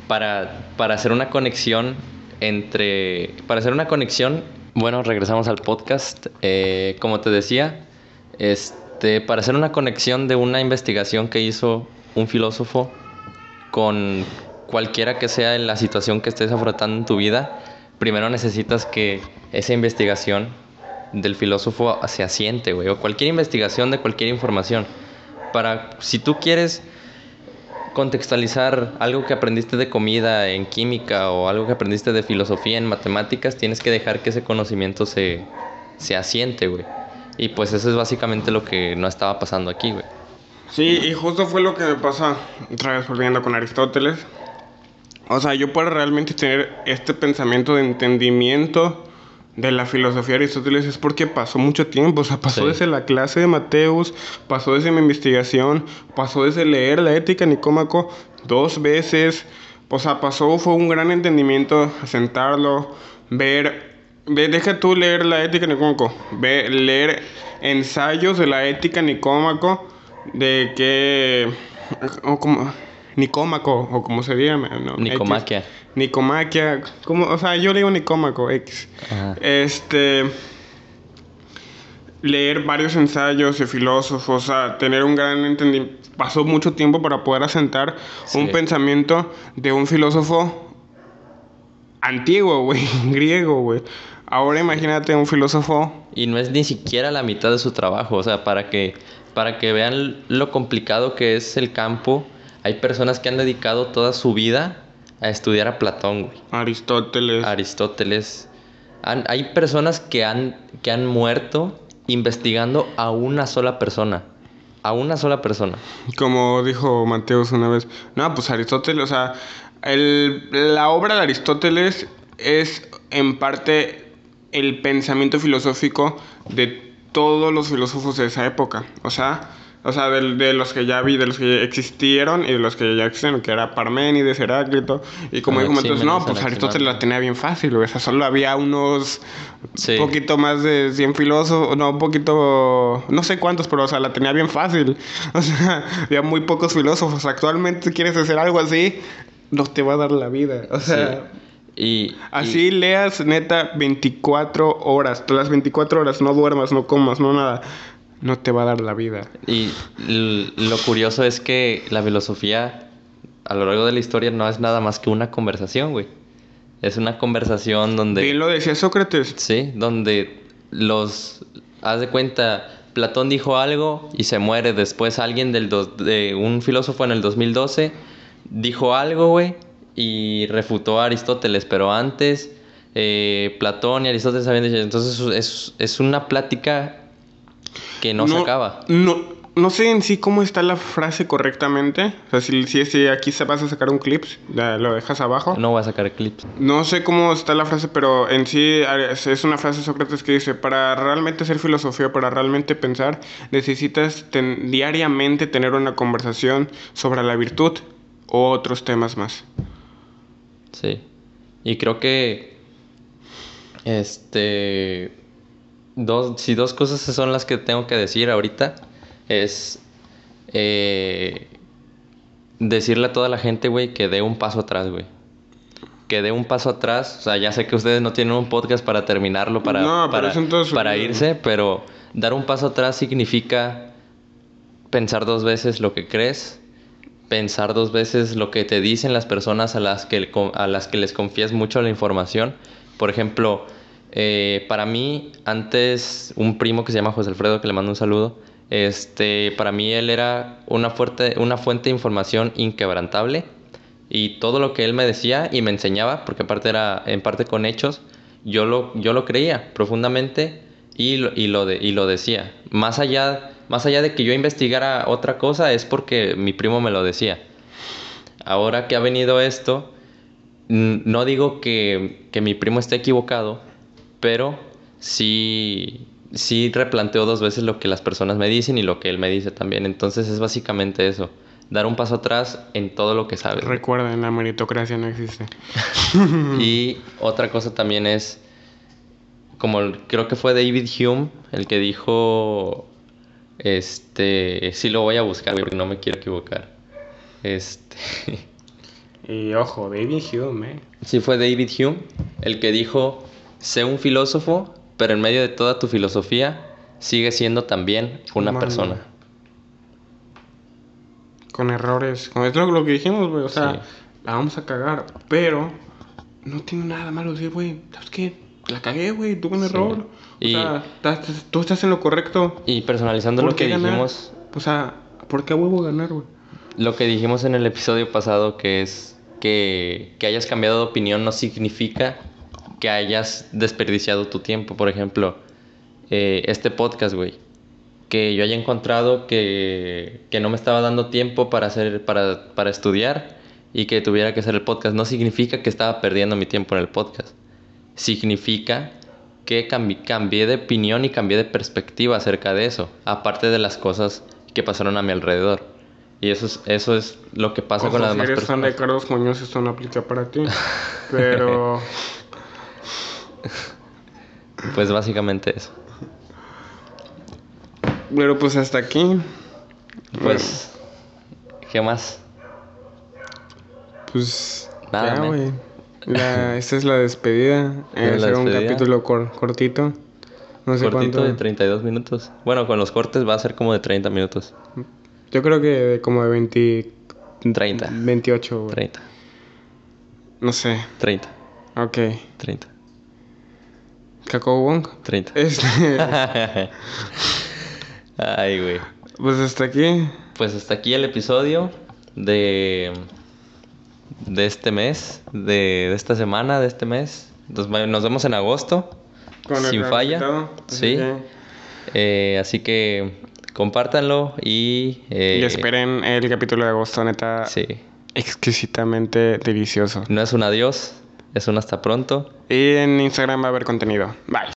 para, 0.07 0.69
para 0.77 0.95
hacer 0.95 1.11
una 1.11 1.29
conexión 1.29 1.95
entre... 2.39 3.31
Para 3.47 3.59
hacer 3.59 3.73
una 3.73 3.87
conexión, 3.87 4.43
bueno, 4.75 5.01
regresamos 5.03 5.47
al 5.47 5.55
podcast. 5.55 6.27
Eh, 6.41 6.97
como 6.99 7.21
te 7.21 7.29
decía, 7.29 7.85
este 8.37 9.21
para 9.21 9.41
hacer 9.41 9.55
una 9.55 9.71
conexión 9.71 10.27
de 10.27 10.35
una 10.35 10.59
investigación 10.59 11.29
que 11.29 11.41
hizo 11.41 11.87
un 12.13 12.27
filósofo 12.27 12.91
con 13.71 14.25
cualquiera 14.67 15.17
que 15.17 15.29
sea 15.29 15.57
la 15.57 15.77
situación 15.77 16.21
que 16.21 16.29
estés 16.29 16.51
afrontando 16.51 16.97
en 16.97 17.05
tu 17.05 17.15
vida, 17.15 17.57
primero 17.99 18.29
necesitas 18.29 18.85
que 18.85 19.21
esa 19.53 19.73
investigación 19.73 20.49
del 21.13 21.35
filósofo 21.35 21.99
se 22.07 22.23
asiente, 22.23 22.73
güey, 22.73 22.89
o 22.89 22.97
cualquier 22.97 23.29
investigación 23.29 23.91
de 23.91 23.99
cualquier 23.99 24.29
información. 24.29 24.85
Para, 25.53 25.91
si 25.99 26.19
tú 26.19 26.39
quieres 26.39 26.81
contextualizar 27.95 28.91
algo 28.99 29.25
que 29.25 29.33
aprendiste 29.33 29.77
de 29.77 29.89
comida 29.89 30.49
en 30.49 30.65
química 30.65 31.31
o 31.31 31.47
algo 31.47 31.65
que 31.65 31.71
aprendiste 31.71 32.11
de 32.11 32.23
filosofía 32.23 32.77
en 32.77 32.85
matemáticas, 32.85 33.55
tienes 33.55 33.79
que 33.79 33.89
dejar 33.89 34.19
que 34.19 34.31
ese 34.31 34.43
conocimiento 34.43 35.05
se, 35.05 35.45
se 35.97 36.17
asiente, 36.17 36.67
güey. 36.67 36.85
Y 37.37 37.49
pues 37.49 37.71
eso 37.71 37.89
es 37.89 37.95
básicamente 37.95 38.51
lo 38.51 38.65
que 38.65 38.95
no 38.97 39.07
estaba 39.07 39.39
pasando 39.39 39.71
aquí, 39.71 39.93
güey. 39.93 40.03
Sí, 40.69 40.99
y 41.05 41.13
justo 41.13 41.47
fue 41.47 41.61
lo 41.61 41.73
que 41.73 41.85
me 41.85 41.95
pasa, 41.95 42.35
otra 42.71 42.97
vez 42.97 43.07
volviendo 43.07 43.41
con 43.41 43.55
Aristóteles. 43.55 44.19
O 45.29 45.39
sea, 45.39 45.53
yo 45.53 45.71
puedo 45.71 45.89
realmente 45.89 46.33
tener 46.33 46.81
este 46.85 47.13
pensamiento 47.13 47.75
de 47.75 47.81
entendimiento 47.85 49.04
de 49.55 49.71
la 49.71 49.85
filosofía 49.85 50.37
de 50.37 50.43
Aristóteles 50.43 50.85
es 50.85 50.97
porque 50.97 51.27
pasó 51.27 51.59
mucho 51.59 51.87
tiempo, 51.87 52.21
o 52.21 52.23
sea, 52.23 52.37
pasó 52.37 52.67
desde 52.67 52.87
la 52.87 53.05
clase 53.05 53.39
de 53.39 53.47
Mateus, 53.47 54.13
pasó 54.47 54.73
desde 54.73 54.91
mi 54.91 54.99
investigación, 54.99 55.85
pasó 56.15 56.43
desde 56.43 56.65
leer 56.65 57.01
la 57.01 57.15
ética 57.15 57.45
Nicómaco 57.45 58.09
dos 58.45 58.81
veces, 58.81 59.45
o 59.89 59.99
sea, 59.99 60.19
pasó, 60.19 60.57
fue 60.57 60.73
un 60.73 60.89
gran 60.89 61.11
entendimiento 61.11 61.91
sentarlo, 62.05 62.95
ver 63.29 63.95
Ve, 64.27 64.47
deja 64.47 64.79
tú 64.79 64.95
leer 64.95 65.25
la 65.25 65.43
ética 65.43 65.67
nicómaco. 65.67 66.13
Ve, 66.31 66.67
leer 66.69 67.21
ensayos 67.61 68.37
de 68.37 68.47
la 68.47 68.65
ética 68.65 69.01
nicómaco. 69.01 69.87
De 70.33 70.73
que. 70.75 71.47
O 72.23 72.39
como, 72.39 72.73
nicómaco, 73.15 73.87
o 73.91 74.01
como 74.01 74.23
se 74.23 74.35
llama. 74.35 74.69
No, 74.79 74.97
Nicomaquia. 74.97 75.63
Nicomaquia. 75.95 76.81
Como, 77.05 77.25
o 77.25 77.37
sea, 77.37 77.55
yo 77.55 77.73
digo 77.73 77.89
nicómaco, 77.89 78.49
X. 78.51 78.87
Este. 79.41 80.29
Leer 82.21 82.63
varios 82.63 82.95
ensayos 82.95 83.59
de 83.59 83.67
filósofos, 83.67 84.43
o 84.43 84.47
sea, 84.47 84.77
tener 84.77 85.03
un 85.03 85.15
gran 85.15 85.45
entendimiento. 85.45 86.09
Pasó 86.17 86.43
mucho 86.43 86.73
tiempo 86.73 87.01
para 87.01 87.23
poder 87.23 87.43
asentar 87.43 87.97
un 88.33 88.49
pensamiento 88.49 89.31
de 89.55 89.71
un 89.71 89.85
filósofo 89.85 90.73
antiguo, 92.01 92.63
güey, 92.63 92.81
griego, 93.11 93.61
güey. 93.61 93.83
Ahora 94.27 94.59
imagínate 94.59 95.15
un 95.15 95.27
filósofo. 95.27 96.07
Y 96.15 96.27
no 96.27 96.37
es 96.37 96.51
ni 96.51 96.63
siquiera 96.63 97.11
la 97.11 97.21
mitad 97.21 97.51
de 97.51 97.59
su 97.59 97.73
trabajo, 97.73 98.15
o 98.15 98.23
sea, 98.23 98.43
para 98.43 98.69
que, 98.69 98.95
para 99.33 99.59
que 99.59 99.73
vean 99.73 100.23
lo 100.29 100.49
complicado 100.49 101.13
que 101.13 101.35
es 101.35 101.57
el 101.57 101.73
campo, 101.73 102.25
hay 102.63 102.75
personas 102.75 103.19
que 103.19 103.29
han 103.29 103.37
dedicado 103.37 103.87
toda 103.87 104.13
su 104.13 104.33
vida 104.33 104.84
a 105.21 105.29
estudiar 105.29 105.67
a 105.67 105.79
Platón, 105.79 106.23
güey. 106.23 106.41
Aristóteles. 106.51 107.45
Aristóteles. 107.45 108.49
hay 109.03 109.43
personas 109.53 109.99
que 109.99 110.25
han, 110.25 110.57
que 110.81 110.91
han 110.91 111.05
muerto 111.05 111.79
investigando 112.07 112.87
a 112.97 113.11
una 113.11 113.47
sola 113.47 113.79
persona. 113.79 114.23
A 114.83 114.93
una 114.93 115.17
sola 115.17 115.41
persona. 115.41 115.77
Como 116.17 116.63
dijo 116.63 117.05
Mateus 117.05 117.51
una 117.51 117.69
vez. 117.69 117.87
No, 118.15 118.33
pues 118.35 118.49
Aristóteles, 118.51 119.03
o 119.03 119.07
sea, 119.07 119.33
el, 119.81 120.49
la 120.51 120.89
obra 120.89 121.15
de 121.15 121.21
Aristóteles 121.21 122.07
es 122.37 122.87
en 123.09 123.39
parte 123.39 124.11
el 124.51 124.81
pensamiento 124.81 125.39
filosófico 125.39 126.17
de 126.49 126.93
todos 127.11 127.53
los 127.53 127.69
filósofos 127.69 128.17
de 128.17 128.25
esa 128.25 128.45
época. 128.45 128.85
O 129.03 129.09
sea, 129.09 129.49
o 129.85 129.91
sea 129.91 130.09
de, 130.09 130.53
los 130.53 130.73
que 130.73 130.87
ya 130.87 131.01
vi, 131.03 131.15
de 131.15 131.27
los 131.27 131.37
que 131.37 131.63
existieron 131.63 132.43
y 132.43 132.53
de 132.53 132.59
los 132.59 132.75
que 132.75 132.95
ya 132.95 133.05
existen, 133.05 133.39
que 133.41 133.51
era 133.51 133.75
Parménides, 133.75 134.39
Heráclito. 134.39 135.03
Y 135.31 135.41
como 135.41 135.61
dijo 135.61 135.73
entonces, 135.73 136.03
no, 136.03 136.25
pues 136.25 136.43
Aristóteles 136.43 136.87
la 136.87 136.97
tenía 136.97 137.19
bien 137.19 137.35
fácil, 137.35 137.75
o 137.75 137.87
sea, 137.87 137.99
solo 137.99 138.25
había 138.25 138.55
unos 138.55 139.21
un 139.87 139.97
poquito 139.97 140.39
más 140.39 140.63
de 140.63 140.91
100 140.91 141.13
filósofos, 141.13 141.77
no, 141.77 141.91
un 141.91 141.99
poquito, 141.99 143.03
no 143.07 143.23
sé 143.23 143.39
cuántos, 143.39 143.67
pero 143.67 143.83
o 143.83 143.87
sea, 143.87 143.99
la 143.99 144.11
tenía 144.11 144.31
bien 144.31 144.49
fácil. 144.49 144.97
O 145.33 145.41
sea, 145.41 145.85
había 146.05 146.21
muy 146.21 146.41
pocos 146.41 146.73
filósofos. 146.73 147.25
Actualmente, 147.25 147.89
si 147.89 147.93
quieres 147.93 148.15
hacer 148.15 148.39
algo 148.39 148.59
así, 148.59 148.99
no 149.51 149.65
te 149.65 149.81
va 149.81 149.93
a 149.93 149.97
dar 149.97 150.11
la 150.11 150.29
vida. 150.29 150.67
O 150.71 150.79
sea. 150.79 151.29
Y, 151.75 152.15
Así 152.31 152.71
leas 152.71 153.25
neta 153.25 153.71
24 153.75 154.77
horas, 154.79 155.25
las 155.27 155.49
24 155.49 156.01
horas, 156.01 156.21
no 156.21 156.33
duermas, 156.33 156.71
no 156.71 156.87
comas, 156.87 157.19
no 157.19 157.33
nada. 157.33 157.61
No 158.21 158.39
te 158.39 158.51
va 158.51 158.63
a 158.63 158.65
dar 158.65 158.81
la 158.81 158.93
vida. 158.93 159.27
Y 159.47 159.69
lo 160.07 160.77
curioso 160.79 161.23
es 161.23 161.39
que 161.39 161.83
la 161.89 162.01
filosofía 162.01 162.89
a 163.43 163.53
lo 163.53 163.65
largo 163.65 163.85
de 163.85 163.91
la 163.91 163.99
historia 163.99 164.31
no 164.31 164.47
es 164.47 164.59
nada 164.59 164.81
más 164.81 164.99
que 164.99 165.09
una 165.09 165.31
conversación, 165.31 165.91
güey. 165.91 166.07
Es 166.81 166.97
una 166.97 167.17
conversación 167.17 167.95
donde... 167.95 168.21
Bien 168.21 168.39
lo 168.39 168.47
decía 168.47 168.75
Sócrates. 168.75 169.33
Sí, 169.37 169.71
donde 169.75 170.43
los... 170.71 171.45
Haz 171.81 171.99
de 171.99 172.09
cuenta, 172.09 172.67
Platón 172.93 173.29
dijo 173.29 173.57
algo 173.57 174.09
y 174.13 174.23
se 174.23 174.39
muere. 174.39 174.73
Después 174.73 175.19
alguien 175.19 175.51
del... 175.51 175.69
de 175.69 176.35
un 176.35 176.61
filósofo 176.61 177.05
en 177.05 177.11
el 177.11 177.21
2012 177.21 177.91
dijo 178.49 178.95
algo, 178.95 179.29
güey 179.29 179.55
y 179.95 180.47
refutó 180.47 180.99
a 180.99 181.05
Aristóteles, 181.05 181.65
pero 181.65 181.91
antes 181.91 182.51
eh, 182.93 183.55
Platón 183.59 184.05
y 184.05 184.09
Aristóteles 184.09 184.47
habían 184.47 184.65
dicho, 184.65 184.77
entonces 184.77 185.19
es, 185.33 185.73
es 185.79 185.99
una 185.99 186.27
plática 186.27 187.01
que 188.01 188.13
no, 188.13 188.27
se 188.27 188.37
acaba. 188.37 188.81
No, 188.87 189.35
no 189.55 189.69
sé 189.69 189.89
en 189.89 190.01
sí 190.01 190.17
cómo 190.17 190.41
está 190.41 190.61
la 190.63 190.75
frase 190.75 191.27
correctamente. 191.27 192.13
O 192.27 192.29
sea, 192.31 192.41
si, 192.41 192.65
si, 192.65 193.07
aquí 193.07 193.31
se 193.31 193.45
vas 193.45 193.63
a 193.63 193.69
sacar 193.69 193.89
un 193.89 193.99
clip, 193.99 194.25
lo 194.53 194.93
dejas 194.93 195.21
abajo. 195.21 195.55
No 195.57 195.71
voy 195.71 195.79
a 195.79 195.83
sacar 195.83 196.11
clips. 196.11 196.45
No 196.59 196.83
sé 196.83 197.03
cómo 197.03 197.31
está 197.31 197.55
la 197.55 197.65
frase, 197.65 197.87
pero 197.87 198.29
en 198.29 198.45
sí 198.47 198.81
es 198.81 199.43
una 199.43 199.57
frase 199.57 199.79
de 199.79 199.85
Sócrates 199.85 200.23
que 200.23 200.33
dice, 200.33 200.55
para 200.55 200.95
realmente 200.95 201.45
ser 201.45 201.59
filosofía, 201.59 202.11
para 202.11 202.29
realmente 202.29 202.75
pensar, 202.75 203.21
necesitas 203.51 204.25
diariamente 204.31 205.47
tener 205.47 205.73
una 205.73 205.95
conversación 205.95 206.69
sobre 206.93 207.23
la 207.23 207.35
virtud 207.37 207.79
o 208.27 208.51
otros 208.51 208.83
temas 208.83 209.15
más. 209.15 209.45
Sí. 210.73 210.99
Y 211.63 211.77
creo 211.77 211.99
que. 211.99 212.57
Este. 213.85 215.24
Dos, 215.95 216.41
si 216.41 216.55
dos 216.55 216.73
cosas 216.73 216.99
son 216.99 217.31
las 217.31 217.45
que 217.45 217.57
tengo 217.57 217.87
que 217.87 217.95
decir 217.95 218.29
ahorita, 218.29 218.75
es. 219.29 219.79
Eh, 220.53 221.47
decirle 222.59 223.07
a 223.07 223.13
toda 223.13 223.29
la 223.29 223.37
gente, 223.37 223.67
güey, 223.67 223.93
que 223.93 224.07
dé 224.07 224.21
un 224.21 224.37
paso 224.37 224.61
atrás, 224.61 224.89
güey. 224.89 225.05
que 226.07 226.21
dé 226.21 226.31
un 226.31 226.45
paso 226.45 226.69
atrás. 226.69 227.17
O 227.19 227.21
sea, 227.23 227.37
ya 227.37 227.51
sé 227.51 227.65
que 227.67 227.75
ustedes 227.75 228.01
no 228.01 228.13
tienen 228.13 228.33
un 228.33 228.47
podcast 228.49 228.85
para 228.85 229.05
terminarlo, 229.05 229.63
para, 229.63 229.81
No, 229.81 230.09
para, 230.11 230.33
para 230.73 230.97
irse, 230.97 231.35
pero 231.35 231.83
dar 232.13 232.33
un 232.33 232.45
paso 232.45 232.67
atrás 232.67 232.95
significa 232.95 233.91
pensar 234.89 235.25
dos 235.25 235.43
veces 235.43 235.79
lo 235.79 235.93
que 235.93 236.07
crees, 236.07 236.61
pensar 237.27 237.73
dos 237.73 237.91
veces 237.91 238.35
lo 238.35 238.51
que 238.51 238.63
te 238.63 238.81
dicen 238.81 239.13
las 239.13 239.25
personas 239.25 239.75
a 239.75 239.79
las 239.79 240.05
que, 240.05 240.29
a 240.53 240.67
las 240.67 240.87
que 240.87 240.97
les 240.97 241.11
confías 241.11 241.51
mucho 241.51 241.81
la 241.81 241.89
información. 241.89 242.53
Por 242.97 243.09
ejemplo, 243.09 243.65
eh, 244.17 244.65
para 244.69 244.85
mí, 244.85 245.33
antes 245.43 246.33
un 246.37 246.57
primo 246.57 246.85
que 246.85 246.93
se 246.93 246.97
llama 246.97 247.11
José 247.11 247.29
Alfredo, 247.29 247.59
que 247.59 247.67
le 247.67 247.73
mando 247.73 247.91
un 247.91 247.97
saludo, 247.97 248.39
este, 248.69 249.53
para 249.57 249.73
mí 249.73 249.91
él 249.91 250.09
era 250.09 250.59
una, 250.67 250.89
fuerte, 250.89 251.35
una 251.37 251.57
fuente 251.57 251.89
de 251.89 251.95
información 251.95 252.53
inquebrantable 252.55 253.43
y 254.09 254.39
todo 254.39 254.59
lo 254.59 254.73
que 254.73 254.85
él 254.85 254.93
me 254.93 255.05
decía 255.05 255.49
y 255.51 255.61
me 255.61 255.71
enseñaba, 255.71 256.23
porque 256.23 256.43
aparte 256.43 256.69
era 256.69 257.03
en 257.05 257.19
parte 257.21 257.43
con 257.43 257.65
hechos, 257.65 258.01
yo 258.45 258.65
lo, 258.65 258.93
yo 258.95 259.11
lo 259.11 259.25
creía 259.25 259.73
profundamente 259.73 260.61
y 260.95 261.17
lo, 261.17 261.31
y 261.35 261.47
lo, 261.47 261.65
de, 261.65 261.75
y 261.75 261.91
lo 261.91 262.07
decía. 262.07 262.53
Más 262.69 262.99
allá, 262.99 263.51
más 263.67 263.85
allá 263.85 264.01
de 264.01 264.15
que 264.15 264.23
yo 264.23 264.31
investigara 264.31 265.03
otra 265.07 265.37
cosa, 265.37 265.73
es 265.73 265.83
porque 265.83 266.35
mi 266.37 266.53
primo 266.53 266.79
me 266.79 266.89
lo 266.89 267.03
decía. 267.03 267.43
Ahora 268.45 268.87
que 268.87 268.95
ha 268.95 268.99
venido 268.99 269.41
esto, 269.41 269.91
no 270.69 271.25
digo 271.25 271.59
que, 271.59 272.27
que 272.31 272.39
mi 272.39 272.53
primo 272.53 272.79
esté 272.79 272.95
equivocado, 272.95 273.59
pero 274.25 274.57
sí, 274.97 276.07
sí 276.33 276.71
replanteo 276.73 277.27
dos 277.27 277.41
veces 277.41 277.63
lo 277.63 277.79
que 277.79 277.87
las 277.87 278.01
personas 278.01 278.37
me 278.37 278.49
dicen 278.49 278.79
y 278.79 278.81
lo 278.81 278.99
que 278.99 279.11
él 279.11 279.19
me 279.19 279.29
dice 279.29 279.51
también. 279.51 279.85
Entonces 279.85 280.27
es 280.27 280.39
básicamente 280.39 281.07
eso, 281.07 281.29
dar 281.69 281.85
un 281.85 281.95
paso 281.95 282.15
atrás 282.15 282.59
en 282.73 282.95
todo 282.95 283.13
lo 283.13 283.27
que 283.27 283.37
sabes. 283.37 283.63
Recuerden, 283.63 284.21
la 284.21 284.31
meritocracia 284.31 284.97
no 284.97 285.05
existe. 285.05 285.45
Y 286.59 286.97
otra 287.19 287.51
cosa 287.51 287.75
también 287.75 288.07
es, 288.07 288.41
como 289.59 289.91
creo 290.07 290.27
que 290.27 290.35
fue 290.35 290.55
David 290.55 290.89
Hume 290.99 291.27
el 291.51 291.67
que 291.67 291.77
dijo, 291.77 292.87
este, 293.59 294.71
sí 294.73 294.89
lo 294.89 295.03
voy 295.03 295.17
a 295.17 295.21
buscar, 295.21 295.53
porque 295.53 295.75
no 295.75 295.85
me 295.85 295.99
quiero 295.99 296.17
equivocar. 296.17 296.71
Este, 297.43 297.95
Y 299.27 299.53
ojo, 299.53 299.89
David 299.89 300.23
Hume, 300.33 300.71
eh. 300.71 300.79
sí 301.03 301.19
fue 301.19 301.37
David 301.37 301.69
Hume 301.79 301.97
el 302.41 302.59
que 302.59 302.71
dijo, 302.71 303.23
sé 303.59 303.83
un 303.83 303.97
filósofo, 303.99 304.73
pero 304.97 305.13
en 305.13 305.21
medio 305.21 305.41
de 305.41 305.49
toda 305.49 305.79
tu 305.79 305.87
filosofía, 305.87 306.61
sigue 306.99 307.31
siendo 307.31 307.63
también 307.65 308.21
una 308.33 308.51
Humano. 308.51 308.59
persona. 308.59 309.01
Con 311.51 311.69
errores. 311.71 312.31
Es 312.35 312.55
lo 312.55 312.85
que 312.85 312.91
dijimos, 312.91 313.29
güey. 313.29 313.43
O 313.43 313.49
sea, 313.49 313.73
Sí. 313.73 313.79
la 314.25 314.33
vamos 314.33 314.57
a 314.57 314.65
cagar. 314.65 315.05
Pero 315.29 315.71
no 316.43 316.61
tiene 316.61 316.85
nada 316.85 317.11
malo 317.11 317.31
decir, 317.33 317.49
güey, 317.49 317.81
¿sabes 317.93 318.09
qué? 318.09 318.35
La 318.67 318.81
cagué, 318.81 319.11
güey, 319.11 319.39
tuve 319.39 319.57
un 319.57 319.63
Sí. 319.63 319.69
error. 319.69 320.07
Y- 320.39 320.55
O 320.55 320.61
sea, 320.61 320.83
estás- 320.95 321.45
tú 321.49 321.61
estás 321.61 321.83
en 321.83 321.91
lo 321.91 321.99
correcto. 321.99 322.61
Y 322.65 322.81
personalizando 322.81 323.41
¿Por 323.41 323.51
lo 323.51 323.55
que 323.55 323.69
ganar? 323.69 323.89
dijimos, 323.91 324.31
O 324.53 324.59
sea, 324.61 324.93
¿por 325.27 325.43
qué 325.43 325.51
a 325.51 325.57
huevo 325.57 325.81
ganar, 325.81 326.07
güey? 326.09 326.25
Lo 326.77 326.95
que 326.95 327.05
dijimos 327.05 327.43
en 327.43 327.55
el 327.55 327.65
episodio 327.65 328.09
pasado, 328.11 328.55
que 328.55 328.81
es 328.81 329.19
que, 329.41 330.15
que 330.17 330.27
hayas 330.27 330.45
cambiado 330.45 330.77
de 330.79 330.85
opinión 330.85 331.25
no 331.25 331.33
significa 331.33 332.17
que 332.85 332.89
hayas 332.91 333.47
desperdiciado 333.51 334.27
tu 334.27 334.41
tiempo. 334.41 334.77
Por 334.77 334.89
ejemplo, 334.89 335.37
eh, 336.11 336.43
este 336.45 336.69
podcast, 336.69 337.15
güey. 337.15 337.33
Que 338.09 338.35
yo 338.35 338.43
haya 338.43 338.53
encontrado 338.55 339.25
que, 339.25 340.21
que 340.29 340.39
no 340.39 340.49
me 340.51 340.55
estaba 340.55 340.81
dando 340.81 341.07
tiempo 341.07 341.49
para, 341.49 341.65
hacer, 341.65 342.05
para, 342.05 342.53
para 342.53 342.69
estudiar 342.69 343.37
y 343.73 343.85
que 343.87 344.01
tuviera 344.01 344.35
que 344.35 344.41
hacer 344.41 344.53
el 344.53 344.61
podcast. 344.61 344.95
No 344.95 345.03
significa 345.03 345.63
que 345.63 345.69
estaba 345.71 345.99
perdiendo 345.99 346.35
mi 346.35 346.45
tiempo 346.45 346.75
en 346.75 346.81
el 346.81 346.89
podcast. 346.89 347.29
Significa 347.95 348.91
que 349.45 349.67
cambi- 349.67 350.03
cambié 350.05 350.45
de 350.45 350.55
opinión 350.55 351.05
y 351.05 351.09
cambié 351.09 351.37
de 351.37 351.45
perspectiva 351.45 352.17
acerca 352.17 352.53
de 352.53 352.65
eso. 352.65 352.89
Aparte 353.05 353.47
de 353.47 353.57
las 353.57 353.77
cosas 353.77 354.21
que 354.53 354.61
pasaron 354.61 354.95
a 354.97 355.01
mi 355.01 355.11
alrededor. 355.11 355.63
Y 356.21 356.29
eso 356.29 356.45
es, 356.45 356.61
eso 356.67 356.95
es 356.95 357.17
lo 357.33 357.55
que 357.55 357.63
pasa 357.63 357.89
con 357.89 358.01
las 358.01 358.11
demás 358.11 358.29
personas. 358.29 358.75
Carlos 358.75 359.09
Muñoz, 359.09 359.41
esto 359.41 359.59
no 359.59 359.71
aplica 359.71 360.03
para 360.03 360.29
ti. 360.29 360.43
Pero, 361.11 361.81
Pues 364.73 364.91
básicamente 364.91 365.53
eso. 365.55 365.71
pero 368.15 368.37
pues 368.39 368.55
hasta 368.55 368.77
aquí. 368.77 369.21
Pues, 370.21 370.71
¿qué 371.71 371.81
más? 371.81 372.19
Pues, 374.11 374.69
Nada, 374.91 375.25
güey. 375.25 375.51
Esta 376.57 376.75
es 376.77 376.83
la 376.83 376.95
despedida. 376.95 377.73
Es 377.95 378.13
Eh, 378.13 378.19
será 378.19 378.37
un 378.37 378.51
capítulo 378.51 379.03
cor- 379.03 379.31
cortito. 379.31 379.91
No 380.65 380.77
sé 380.77 380.89
Cortito 380.89 381.19
cuánto. 381.19 381.23
de 381.23 381.33
32 381.33 381.83
minutos. 381.83 382.31
Bueno, 382.43 382.65
con 382.65 382.79
los 382.79 382.91
cortes 382.91 383.27
va 383.27 383.35
a 383.35 383.39
ser 383.39 383.55
como 383.55 383.73
de 383.73 383.79
30 383.79 384.09
minutos. 384.09 384.53
Yo 385.31 385.43
creo 385.43 385.61
que 385.61 385.99
como 386.01 386.23
de 386.23 386.29
20, 386.29 386.91
30. 387.53 387.89
28, 387.91 388.59
güey. 388.63 388.69
30. 388.75 388.99
No 390.41 390.51
sé. 390.53 390.79
30. 390.99 391.27
Ok. 391.75 391.97
30. 392.37 392.67
Cacao 394.25 394.61
Wong. 394.61 394.87
30. 395.03 395.31
Este, 395.35 395.65
Ay, 398.17 398.59
güey. 398.61 398.79
pues 399.17 399.37
hasta 399.39 399.65
aquí. 399.65 400.07
Pues 400.37 400.53
hasta 400.53 400.73
aquí 400.75 400.93
el 400.93 401.03
episodio 401.05 401.71
de 402.15 402.93
de 404.27 404.45
este 404.45 404.71
mes, 404.71 405.21
de, 405.33 405.87
de 405.89 405.93
esta 405.93 406.15
semana, 406.15 406.59
de 406.59 406.67
este 406.67 406.85
mes. 406.85 407.29
Nos, 407.49 407.67
nos 407.69 408.03
vemos 408.03 408.25
en 408.25 408.33
agosto, 408.33 408.89
Con 409.47 409.57
el 409.57 409.71
sin 409.71 409.79
gran 409.81 409.91
falla. 409.91 410.13
invitado, 410.13 410.49
Sí. 410.67 410.97
Eh, 411.93 412.37
así 412.41 412.59
que 412.59 413.19
compártanlo 413.53 414.33
y... 414.41 415.01
eh, 415.11 415.39
y 415.41 415.45
esperen 415.45 416.03
el 416.03 416.27
capítulo 416.29 416.63
de 416.63 416.71
agosto, 416.71 417.03
neta. 417.03 417.45
Sí. 417.45 417.65
Exquisitamente 418.15 419.37
delicioso. 419.37 420.03
No 420.09 420.21
es 420.21 420.33
un 420.33 420.41
adiós, 420.43 420.93
es 421.35 421.47
un 421.47 421.57
hasta 421.59 421.81
pronto. 421.81 422.31
Y 422.49 422.75
en 422.75 422.99
Instagram 422.99 423.43
va 423.43 423.47
a 423.47 423.49
haber 423.49 423.65
contenido. 423.65 424.15
Bye. 424.27 424.53